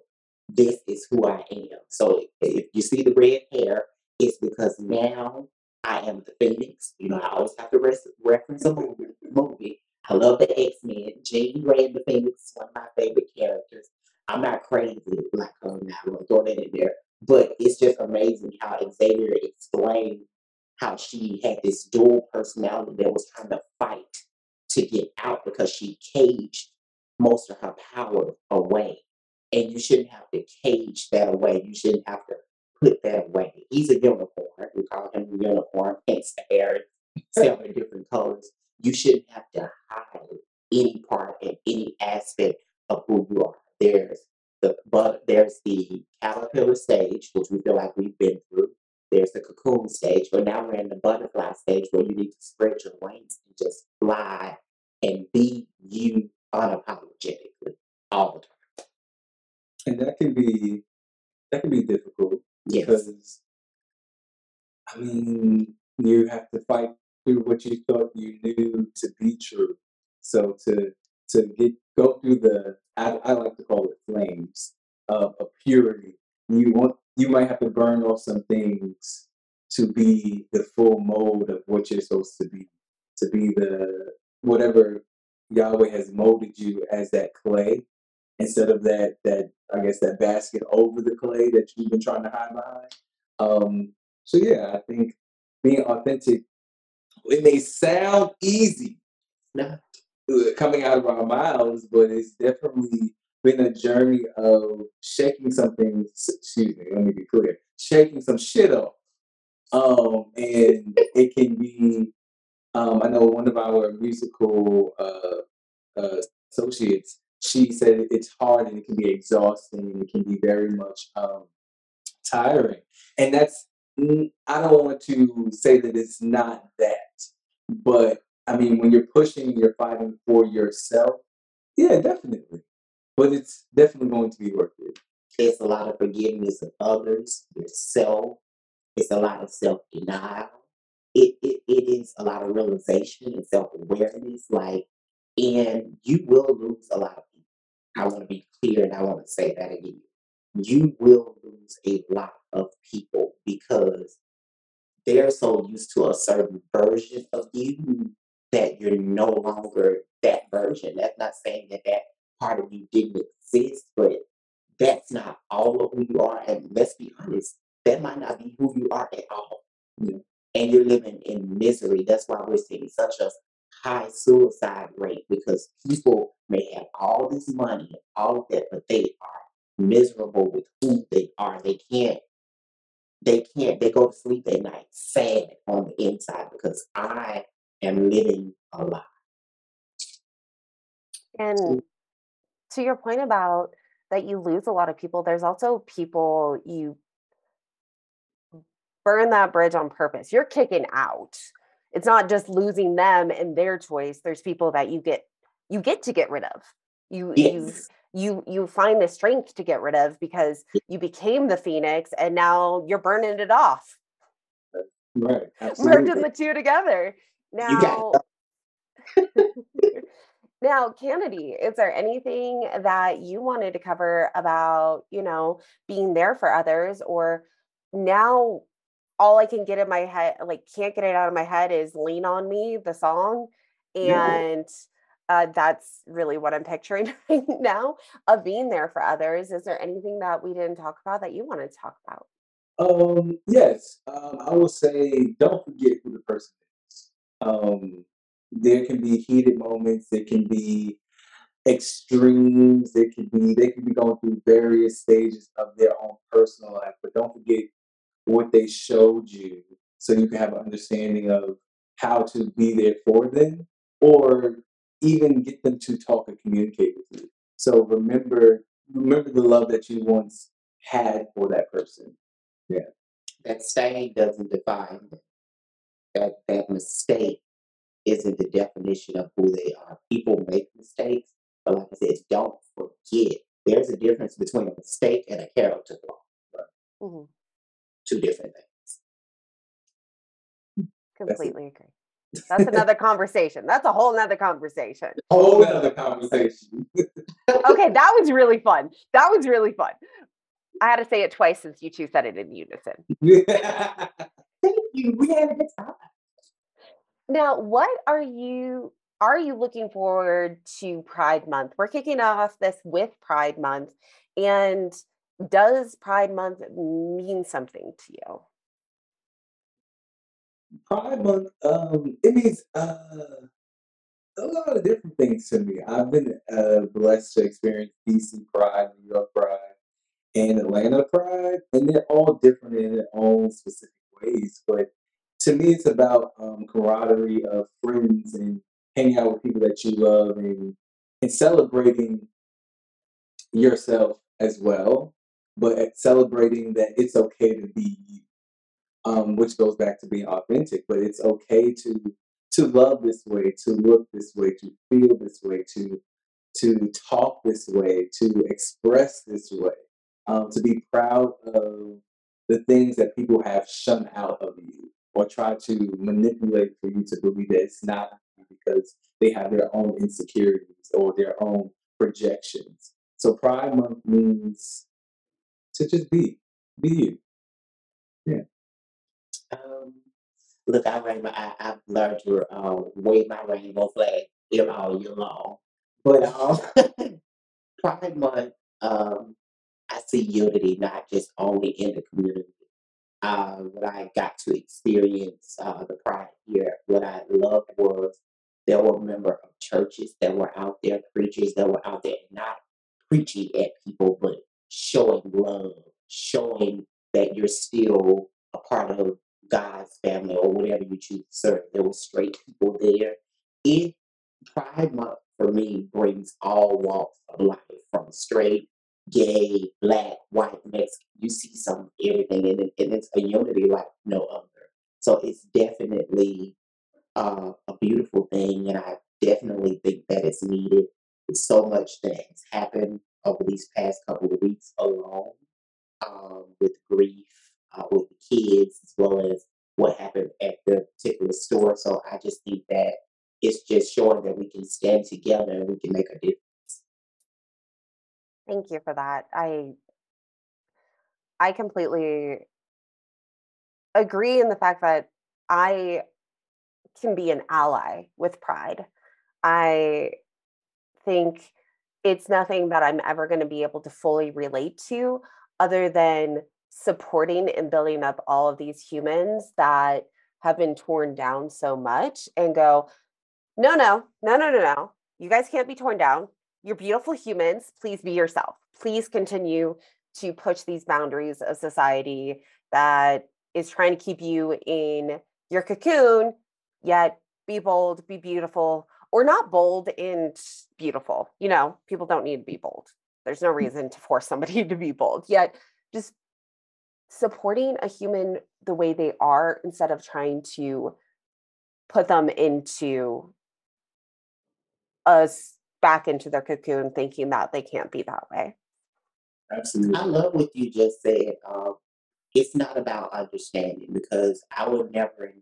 [0.48, 1.68] this is who I am.
[1.88, 3.86] So if you see the red hair,
[4.18, 5.48] it's because now
[5.84, 6.94] I am the Phoenix.
[6.98, 7.78] You know, I always have to
[8.24, 9.06] reference a movie.
[9.30, 9.82] movie.
[10.08, 11.12] I love the X Men.
[11.22, 13.88] Jean Grey and the Phoenix is one of my favorite characters.
[14.28, 15.00] I'm not crazy
[15.32, 15.96] like her now.
[16.06, 16.94] I'm gonna throw that in there.
[17.22, 20.22] But it's just amazing how Xavier explained
[20.76, 24.16] how she had this dual personality that was trying to fight
[24.70, 26.70] to get out because she caged
[27.18, 28.98] most of her power away.
[29.52, 31.62] And you shouldn't have to cage that away.
[31.64, 32.36] You shouldn't have to
[32.84, 33.66] put that way.
[33.70, 34.28] He's a unicorn.
[34.74, 36.80] We call him a unicorn, hence the hair,
[37.30, 38.50] seven different colors.
[38.80, 40.20] You shouldn't have to hide
[40.72, 43.54] any part and any aspect of who you are.
[43.80, 44.20] There's
[44.60, 48.70] the but there's the caterpillar stage, which we feel like we've been through.
[49.10, 52.40] there's the cocoon stage, but now we're in the butterfly stage where you need to
[52.40, 54.56] spread your wings and just fly
[55.02, 57.74] and be you unapologetically
[58.10, 58.86] all the time.
[59.86, 60.82] And that can be
[61.50, 62.86] that can be difficult Yes.
[62.86, 63.40] because
[64.94, 66.90] I mean you have to fight
[67.24, 69.76] through what you thought you knew to be true.
[70.20, 70.92] So to
[71.30, 74.72] to get go through the I, I like to call it flames
[75.08, 76.18] of, of purity.
[76.48, 79.28] You want you might have to burn off some things
[79.70, 82.68] to be the full mold of what you're supposed to be.
[83.18, 84.12] To be the
[84.42, 85.04] whatever
[85.50, 87.82] Yahweh has molded you as that clay
[88.38, 92.22] instead of that that I guess that basket over the clay that you've been trying
[92.24, 92.94] to hide behind.
[93.38, 93.92] Um,
[94.24, 95.14] so yeah, I think
[95.62, 96.42] being authentic,
[97.26, 98.98] it may sound easy
[99.54, 99.78] No.
[100.30, 106.04] uh, coming out of our mouths, but it's definitely been a journey of shaking something.
[106.08, 108.94] Excuse me, let me be clear: shaking some shit off.
[109.72, 112.12] Um, and it can be.
[112.74, 116.16] Um, I know one of our musical uh, uh,
[116.50, 117.20] associates.
[117.44, 121.10] She said it's hard and it can be exhausting and it can be very much
[121.16, 121.44] um,
[122.24, 122.80] tiring.
[123.18, 123.66] And that's
[123.98, 127.22] I don't want to say that it's not that,
[127.68, 131.20] but I mean when you're pushing, and you're fighting for yourself.
[131.76, 132.62] Yeah, definitely.
[133.16, 134.98] But it's definitely going to be worth it.
[135.38, 138.38] It's a lot of forgiveness of others, yourself.
[138.96, 140.48] It's a lot of self denial.
[141.14, 144.46] It, it it is a lot of realization and self awareness.
[144.50, 144.86] Like,
[145.36, 147.23] and you will lose a lot of.
[147.96, 150.00] I want to be clear and I want to say that again.
[150.54, 154.18] You will lose a lot of people because
[155.06, 158.12] they're so used to a certain version of you
[158.52, 160.96] that you're no longer that version.
[160.96, 162.02] That's not saying that that
[162.40, 164.12] part of you didn't exist, but
[164.78, 166.42] that's not all of who you are.
[166.46, 169.64] And let's be honest, that might not be who you are at all.
[169.98, 172.04] And you're living in misery.
[172.06, 173.30] That's why we're seeing such a
[173.84, 179.02] high suicide rate because people may have all this money all of that, but they
[179.20, 179.42] are
[179.78, 181.60] miserable with who they are.
[181.60, 182.20] They can't
[183.22, 187.44] they can't they go to sleep at night sad on the inside because I
[187.82, 189.02] am living a lie.
[191.38, 191.80] And mm.
[192.72, 193.70] to your point about
[194.10, 196.96] that you lose a lot of people, there's also people you
[199.04, 200.32] burn that bridge on purpose.
[200.32, 201.38] You're kicking out.
[201.94, 204.20] It's not just losing them and their choice.
[204.22, 205.24] There's people that you get
[205.68, 206.62] you get to get rid of.
[207.10, 207.88] You you Yes.
[208.12, 212.34] you you find the strength to get rid of because you became the phoenix and
[212.34, 213.96] now you're burning it off.
[215.14, 215.48] Right.
[215.78, 217.16] Merging the two together.
[217.52, 218.12] Now
[220.64, 226.34] Now, Kennedy, is there anything that you wanted to cover about, you know, being there
[226.34, 227.44] for others or
[227.92, 228.62] now
[229.18, 231.72] all I can get in my head, like can't get it out of my head
[231.72, 233.48] is Lean on Me, the song.
[233.94, 234.34] Yeah.
[234.34, 234.66] And
[235.28, 237.96] uh, that's really what I'm picturing right now
[238.26, 239.50] of being there for others.
[239.50, 242.26] Is there anything that we didn't talk about that you want to talk about?
[242.76, 246.54] Um, yes, um, I will say don't forget who the person
[246.88, 247.10] is.
[247.40, 248.04] Um,
[248.50, 250.98] there can be heated moments, there can be
[251.66, 256.74] extremes, there can be they can be going through various stages of their own personal
[256.74, 257.64] life, but don't forget
[258.24, 259.62] what they showed you
[259.98, 261.56] so you can have an understanding of
[261.96, 263.66] how to be there for them
[264.00, 264.56] or
[265.00, 267.30] even get them to talk and communicate with you.
[267.56, 270.50] So remember remember the love that you once
[270.82, 272.16] had for that person.
[272.68, 272.90] Yeah.
[273.44, 275.20] That stain doesn't define them.
[276.14, 277.40] that that mistake
[278.04, 279.98] isn't the definition of who they are.
[280.10, 281.32] People make mistakes,
[281.64, 285.96] but like I said, don't forget there's a difference between a mistake and a character
[286.04, 286.20] flaw.
[287.02, 287.28] Mhm,
[288.06, 289.00] Two different things.
[291.16, 291.86] Completely agree.
[292.48, 293.66] That's another conversation.
[293.66, 295.10] That's a whole nother conversation.
[295.30, 296.86] Whole other conversation.
[297.66, 298.90] Okay, that was really fun.
[299.12, 299.90] That was really fun.
[300.80, 303.04] I had to say it twice since you two said it in unison.
[304.62, 305.14] Thank you.
[305.16, 305.92] We had a good time.
[307.28, 311.74] Now, what are you are you looking forward to Pride Month?
[311.76, 313.92] We're kicking off this with Pride Month,
[314.36, 314.92] and
[315.48, 318.40] does Pride Month mean something to you?
[320.86, 322.96] Pride Month, um, it means uh,
[324.38, 325.80] a lot of different things to me.
[325.86, 329.58] I've been uh, blessed to experience DC Pride, New York Pride,
[330.34, 334.62] and Atlanta Pride, and they're all different in their own specific ways.
[334.66, 334.92] But
[335.40, 338.60] to me, it's about um, camaraderie of friends and
[338.96, 340.76] hanging out with people that you love and
[341.22, 342.26] and celebrating
[343.52, 345.14] yourself as well,
[345.56, 348.20] but celebrating that it's okay to be you.
[349.04, 350.84] um, which goes back to being authentic.
[350.88, 352.14] But it's okay to
[352.52, 356.00] to love this way, to look this way, to feel this way, to
[356.58, 359.74] to talk this way, to express this way,
[360.28, 361.98] um, to be proud of
[362.48, 367.04] the things that people have shunned out of you or try to manipulate for you
[367.04, 368.10] to believe that it's not
[368.50, 372.92] because they have their own insecurities or their own projections.
[373.16, 374.86] So Pride Month means
[375.74, 376.38] to just be,
[376.80, 377.18] be you.
[378.26, 378.42] Yeah.
[379.52, 379.94] Um,
[380.66, 381.30] look, I rainbow.
[381.34, 385.56] I, I've learned to uh, wave my rainbow flag here all year long.
[386.04, 386.58] But um,
[387.80, 389.36] Pride Month, um,
[389.90, 392.48] I see unity not just only in the community.
[393.22, 398.18] Uh, what I got to experience uh, the Pride here, what I loved was
[398.66, 402.56] there were members of churches that were out there, preachers that were out there, not
[403.10, 404.36] preaching at people, but
[404.74, 405.72] showing love,
[406.08, 409.18] showing that you're still a part of
[409.50, 411.62] God's family or whatever you choose to serve.
[411.72, 413.14] There were straight people there.
[413.64, 413.94] It
[414.52, 417.58] Pride Month for me brings all walks of life,
[417.90, 418.68] from straight,
[419.10, 421.06] gay, black, white, Mexican.
[421.18, 424.46] You see some everything, and, it, and it's a unity like no other.
[425.00, 426.54] So it's definitely
[427.16, 430.86] uh, a beautiful thing, and I definitely think that it's needed.
[431.26, 435.32] There's so much that has happened over these past couple of weeks alone
[436.06, 437.26] um, with grief,
[437.76, 439.44] uh, with the kids, as well as
[439.76, 441.76] what happened at the particular store.
[441.76, 442.94] So I just think that
[443.42, 446.38] it's just showing that we can stand together and we can make a difference.
[448.46, 449.26] Thank you for that.
[449.32, 449.72] I
[451.40, 452.38] I completely
[453.94, 455.10] agree in the fact that
[455.48, 456.02] I
[457.00, 458.86] can be an ally with pride.
[459.42, 460.12] I
[461.04, 461.52] think
[462.04, 465.22] it's nothing that I'm ever going to be able to fully relate to
[465.58, 470.04] other than supporting and building up all of these humans that
[470.40, 472.88] have been torn down so much and go,
[473.56, 474.92] no, no, no, no, no, no.
[475.18, 476.28] You guys can't be torn down.
[476.62, 477.72] You're beautiful humans.
[477.80, 478.56] Please be yourself.
[478.80, 479.76] Please continue
[480.16, 482.40] to push these boundaries of society
[482.72, 486.34] that is trying to keep you in your cocoon,
[486.82, 490.36] yet be bold, be beautiful, or not bold and
[490.76, 491.30] beautiful.
[491.38, 492.88] You know, people don't need to be bold.
[493.24, 495.54] There's no reason to force somebody to be bold, yet
[495.94, 496.12] just
[497.10, 500.96] supporting a human the way they are instead of trying to
[501.88, 503.32] put them into
[505.06, 508.56] us back into their cocoon thinking that they can't be that way.
[509.56, 509.94] Absolutely.
[509.94, 511.34] I love what you just said.
[511.48, 511.76] Um,
[512.34, 515.32] it's not about understanding because I would never,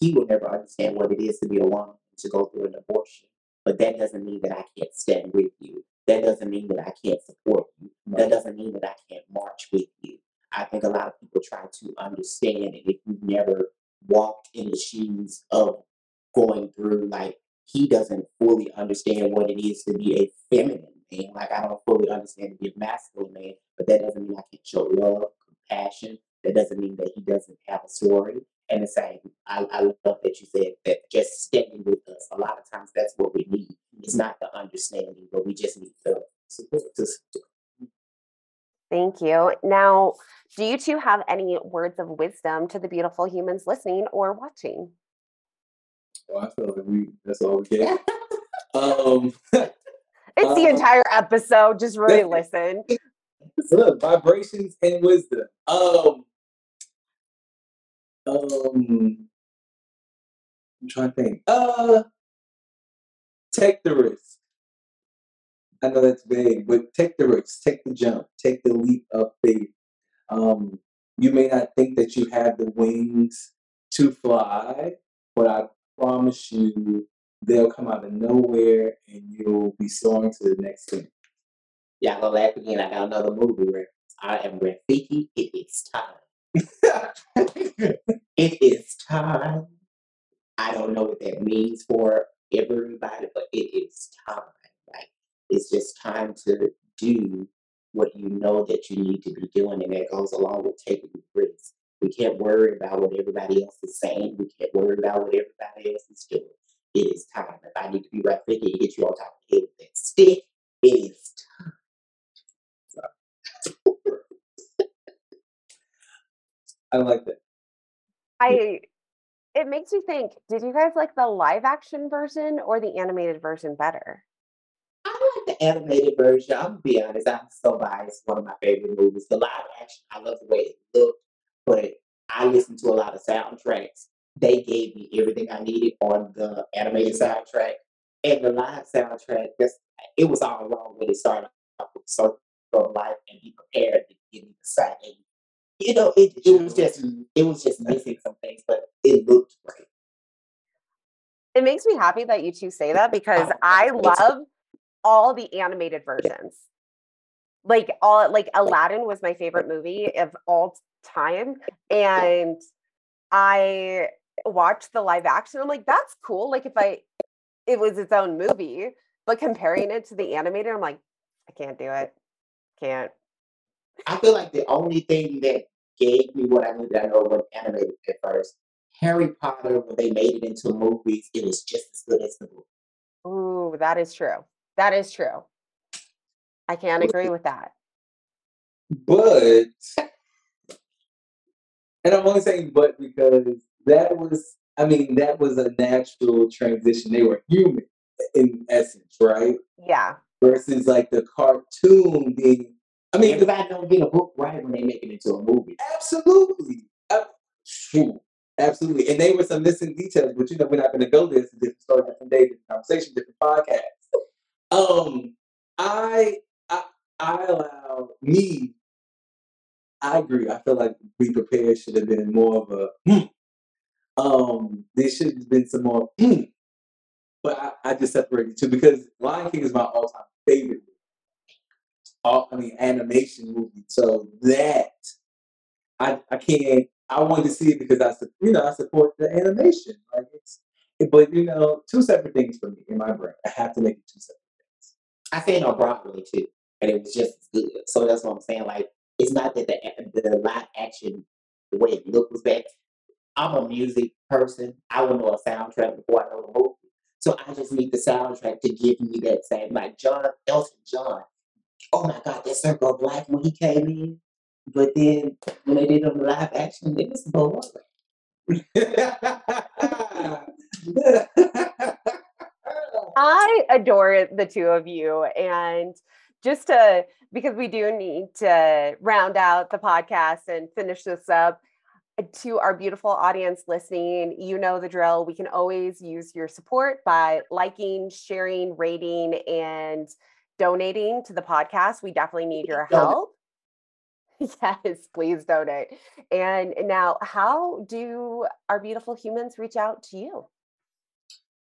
[0.00, 2.74] he would never understand what it is to be a woman to go through an
[2.74, 3.28] abortion.
[3.64, 5.84] But that doesn't mean that I can't stand with you.
[6.06, 7.90] That doesn't mean that I can't support you.
[8.06, 10.18] That doesn't mean that I can't march with you.
[10.52, 13.70] I think a lot of people try to understand, and if you've never
[14.06, 15.82] walked in the shoes of
[16.34, 21.32] going through, like, he doesn't fully understand what it is to be a feminine man.
[21.34, 24.42] Like, I don't fully understand to be a masculine man, but that doesn't mean I
[24.50, 26.18] can't show love, compassion.
[26.42, 28.40] That doesn't mean that he doesn't have a story.
[28.72, 32.26] And the same, I, I love that you said that just standing with us.
[32.32, 33.76] A lot of times that's what we need.
[34.00, 37.06] It's not the understanding, but we just need the support to.
[38.90, 39.54] Thank you.
[39.62, 40.14] Now,
[40.56, 44.90] do you two have any words of wisdom to the beautiful humans listening or watching?
[46.26, 48.00] Well, I feel like we that's all we get.
[48.74, 49.34] um
[50.34, 51.78] It's the Uh, entire episode.
[51.78, 52.84] Just really listen.
[53.70, 55.42] look, vibrations and wisdom.
[55.66, 56.24] Um
[58.26, 59.28] um
[60.82, 61.42] I'm trying to think.
[61.46, 62.04] Uh
[63.52, 64.38] take the risk.
[65.82, 69.32] I know that's vague, but take the risk, take the jump, take the leap of
[69.44, 69.70] faith.
[70.28, 70.78] Um,
[71.18, 73.52] you may not think that you have the wings
[73.92, 74.94] to fly,
[75.34, 75.64] but I
[75.98, 77.08] promise you
[77.42, 81.08] they'll come out of nowhere and you'll be soaring to the next thing.
[82.00, 82.80] Y'all gonna laugh again.
[82.80, 83.88] I got another movie where
[84.20, 85.28] I am Rafiki.
[85.36, 86.14] It is time.
[88.36, 89.66] It is time.
[90.58, 94.42] I don't know what that means for everybody, but it is time.
[94.92, 95.08] Like
[95.50, 97.46] it's just time to do
[97.92, 101.10] what you know that you need to be doing, and that goes along with taking
[101.34, 101.74] risks.
[102.00, 104.36] We can't worry about what everybody else is saying.
[104.38, 106.48] We can't worry about what everybody else is doing.
[106.94, 107.54] It is time.
[107.62, 109.78] If I need to be Rafiki and get you on top of the head with
[109.78, 110.38] that stick,
[110.82, 111.21] it is
[116.92, 117.40] I liked it.
[118.40, 118.80] I
[119.54, 123.40] it makes me think, did you guys like the live action version or the animated
[123.42, 124.24] version better?
[125.04, 126.56] I like the animated version.
[126.56, 128.22] I'm gonna be honest, I'm so biased.
[128.24, 129.26] One of my favorite movies.
[129.28, 131.20] The live action, I love the way it looked,
[131.66, 131.92] but
[132.28, 134.06] I listen to a lot of soundtracks.
[134.36, 137.74] They gave me everything I needed on the animated soundtrack.
[138.24, 139.76] And the live soundtrack, just
[140.16, 142.04] it was all wrong when it started off with
[142.72, 144.96] of Life and be prepared to give me the.
[145.04, 145.16] And,
[145.86, 147.04] you know, it, it was just
[147.34, 149.86] it was just missing some things, but it looked great.
[151.54, 154.44] It makes me happy that you two say that because Oh, I love
[155.04, 156.56] all the animated versions.
[157.64, 161.56] Like all like Aladdin was my favorite movie of all time
[161.90, 162.60] and
[163.30, 164.08] I
[164.44, 167.00] watched the live action I'm like that's cool like if I
[167.66, 168.90] it was its own movie
[169.26, 170.98] but comparing it to the animated I'm like
[171.48, 172.14] I can't do it.
[172.80, 173.10] Can't.
[174.06, 175.66] I feel like the only thing that
[176.02, 178.54] gave me what I needed, I know it was animated at first.
[179.00, 182.46] Harry Potter, when they made it into movies, it was just as good as the
[182.46, 182.66] book.
[183.26, 184.44] Ooh, that is true.
[184.76, 185.44] That is true.
[186.68, 187.72] I can't agree with that.
[188.90, 189.66] But,
[192.04, 197.12] and I'm only saying but because that was, I mean, that was a natural transition.
[197.12, 197.84] They were human
[198.34, 199.56] in essence, right?
[199.78, 200.16] Yeah.
[200.42, 202.74] Versus like the cartoon being,
[203.14, 205.76] I mean, Everybody don't get a book right when they make it into a movie.
[205.94, 206.84] absolutely.
[207.64, 208.20] Phew,
[208.58, 209.08] absolutely.
[209.08, 211.40] And they were some missing details, but you know, we're not going to go there.
[211.40, 213.80] It's a different story, different day, different conversation, different podcast.
[214.70, 215.34] Um,
[215.78, 216.36] I,
[216.68, 216.82] I,
[217.20, 218.74] I allow me.
[220.00, 220.48] I agree.
[220.48, 222.88] I feel like Be Prepared should have been more of a.
[223.06, 223.26] hmm.
[224.16, 226.08] Um, there should have been some more.
[226.18, 226.42] hmm.
[227.42, 230.31] But I, I just separated two because Lion King is my all-time favorite.
[232.24, 233.84] All, I mean, animation movie.
[233.88, 234.92] So that
[235.98, 236.86] I, I can't.
[237.08, 239.94] I wanted to see it because I, you know, I support the animation.
[240.14, 240.60] Like it's,
[241.10, 243.34] but you know, two separate things for me in my brain.
[243.44, 244.94] I have to make it two separate things.
[245.32, 246.46] I seen on Broadway too,
[246.80, 247.70] and it was just good.
[247.86, 248.64] So that's what I'm saying.
[248.64, 251.24] Like, it's not that the the live action,
[251.70, 252.64] the way it looked was bad.
[253.36, 254.74] I'm a music person.
[254.90, 256.74] I will know a soundtrack before I know the movie.
[257.20, 261.22] So I just need the soundtrack to give me that same, like John Elton John.
[261.92, 264.20] Oh my God, that Circle of Life when he came in.
[264.66, 267.62] But then when they did on the live action, it was boring.
[273.16, 275.24] I adore the two of you.
[275.24, 275.94] And
[276.42, 281.60] just to, because we do need to round out the podcast and finish this up,
[282.42, 285.24] to our beautiful audience listening, you know the drill.
[285.24, 290.08] We can always use your support by liking, sharing, rating, and
[290.58, 292.02] donating to the podcast.
[292.02, 293.30] We definitely need your help.
[294.60, 295.86] Yes, please donate.
[296.32, 300.46] And now, how do our beautiful humans reach out to you?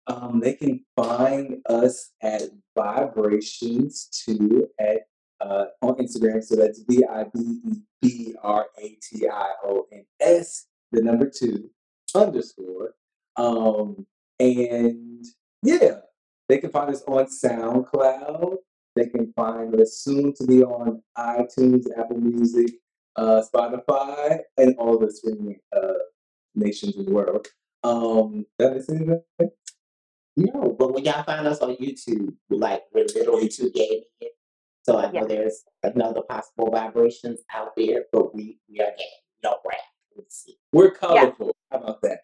[0.08, 2.44] um, they can find us at
[2.76, 5.02] vibrations two at
[5.42, 6.44] uh, on Instagram.
[6.44, 11.02] So that's V I B E B R A T I O N S, the
[11.02, 11.70] number two
[12.16, 12.96] underscore.
[13.36, 14.08] Um,
[14.40, 15.26] and
[15.62, 15.98] yeah,
[16.48, 18.56] they can find us on SoundCloud.
[18.98, 22.72] They can find us soon to be on iTunes, Apple Music,
[23.16, 25.94] uh, Spotify, and all the streaming uh,
[26.56, 27.48] nations in the world.
[27.84, 29.22] Um, that is anything?
[30.36, 34.32] No, but when y'all find us on YouTube, like we're literally two gay men.
[34.82, 35.26] So I know Yeah.
[35.26, 39.06] there's another possible vibrations out there, but we we are gay.
[39.44, 40.26] No don't rap.
[40.74, 41.56] We're colorful.
[41.72, 42.22] How about that?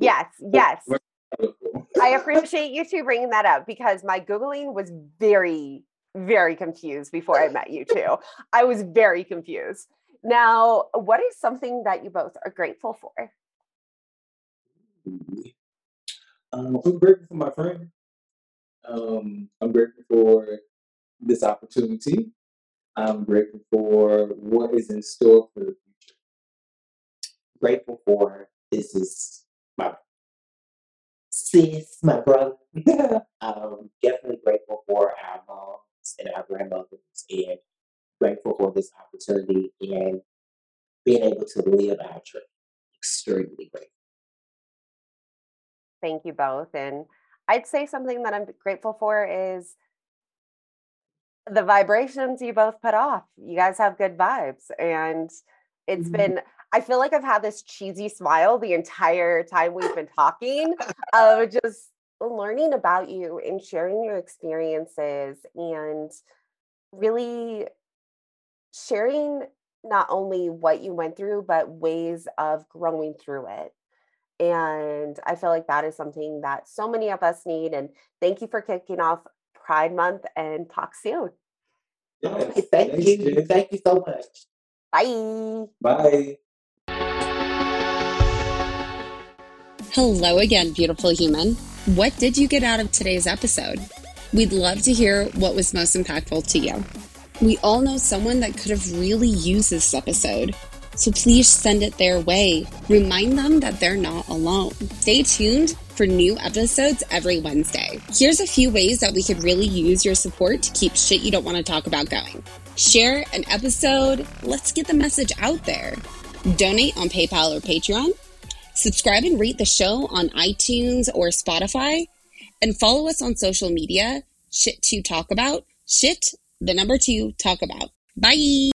[0.00, 0.82] Yes, yes.
[0.86, 0.98] We're
[1.36, 1.88] colorful.
[2.00, 5.84] I appreciate you two bringing that up because my Googling was very,
[6.14, 8.16] very confused before I met you two.
[8.52, 9.88] I was very confused.
[10.22, 13.32] Now, what is something that you both are grateful for?
[16.52, 17.88] Um, I'm grateful for my friend.
[18.86, 20.58] Um, I'm grateful for
[21.20, 22.32] this opportunity.
[22.96, 26.14] I'm grateful for what is in store for the future.
[27.60, 29.44] Grateful for this is
[29.78, 29.94] my
[31.30, 32.56] sis, my brother.
[33.40, 35.89] um, definitely grateful for our moms
[36.20, 37.58] and our grandmothers, and
[38.20, 40.20] grateful for this opportunity and
[41.04, 42.44] being able to live our dream.
[42.96, 43.90] Extremely grateful.
[46.02, 46.74] Thank you both.
[46.74, 47.06] And
[47.48, 49.76] I'd say something that I'm grateful for is
[51.50, 53.24] the vibrations you both put off.
[53.36, 54.70] You guys have good vibes.
[54.78, 55.30] And
[55.86, 56.12] it's Mhm.
[56.12, 56.40] been,
[56.72, 60.74] I feel like I've had this cheesy smile the entire time we've been talking
[61.12, 61.90] of just
[62.28, 66.10] learning about you and sharing your experiences and
[66.92, 67.66] really
[68.72, 69.42] sharing
[69.82, 73.72] not only what you went through, but ways of growing through it.
[74.38, 77.72] And I feel like that is something that so many of us need.
[77.72, 77.90] And
[78.20, 79.20] thank you for kicking off
[79.54, 81.30] Pride Month and talk soon.
[82.24, 82.66] All right, Yes.
[82.72, 83.34] thank Thanks, you.
[83.34, 83.46] Jen.
[83.46, 84.26] Thank you so much.
[84.92, 85.66] Bye.
[85.80, 86.38] Bye.
[89.92, 91.56] Hello again, beautiful human.
[91.86, 93.80] What did you get out of today's episode?
[94.34, 96.84] We'd love to hear what was most impactful to you.
[97.40, 100.54] We all know someone that could have really used this episode.
[100.94, 102.66] So please send it their way.
[102.90, 104.72] Remind them that they're not alone.
[105.00, 107.98] Stay tuned for new episodes every Wednesday.
[108.12, 111.30] Here's a few ways that we could really use your support to keep shit you
[111.30, 112.42] don't want to talk about going.
[112.76, 114.26] Share an episode.
[114.42, 115.96] Let's get the message out there.
[116.56, 118.10] Donate on PayPal or Patreon.
[118.74, 122.06] Subscribe and rate the show on iTunes or Spotify.
[122.62, 124.22] And follow us on social media.
[124.50, 125.64] Shit to talk about.
[125.86, 127.90] Shit, the number two, talk about.
[128.16, 128.68] Bye.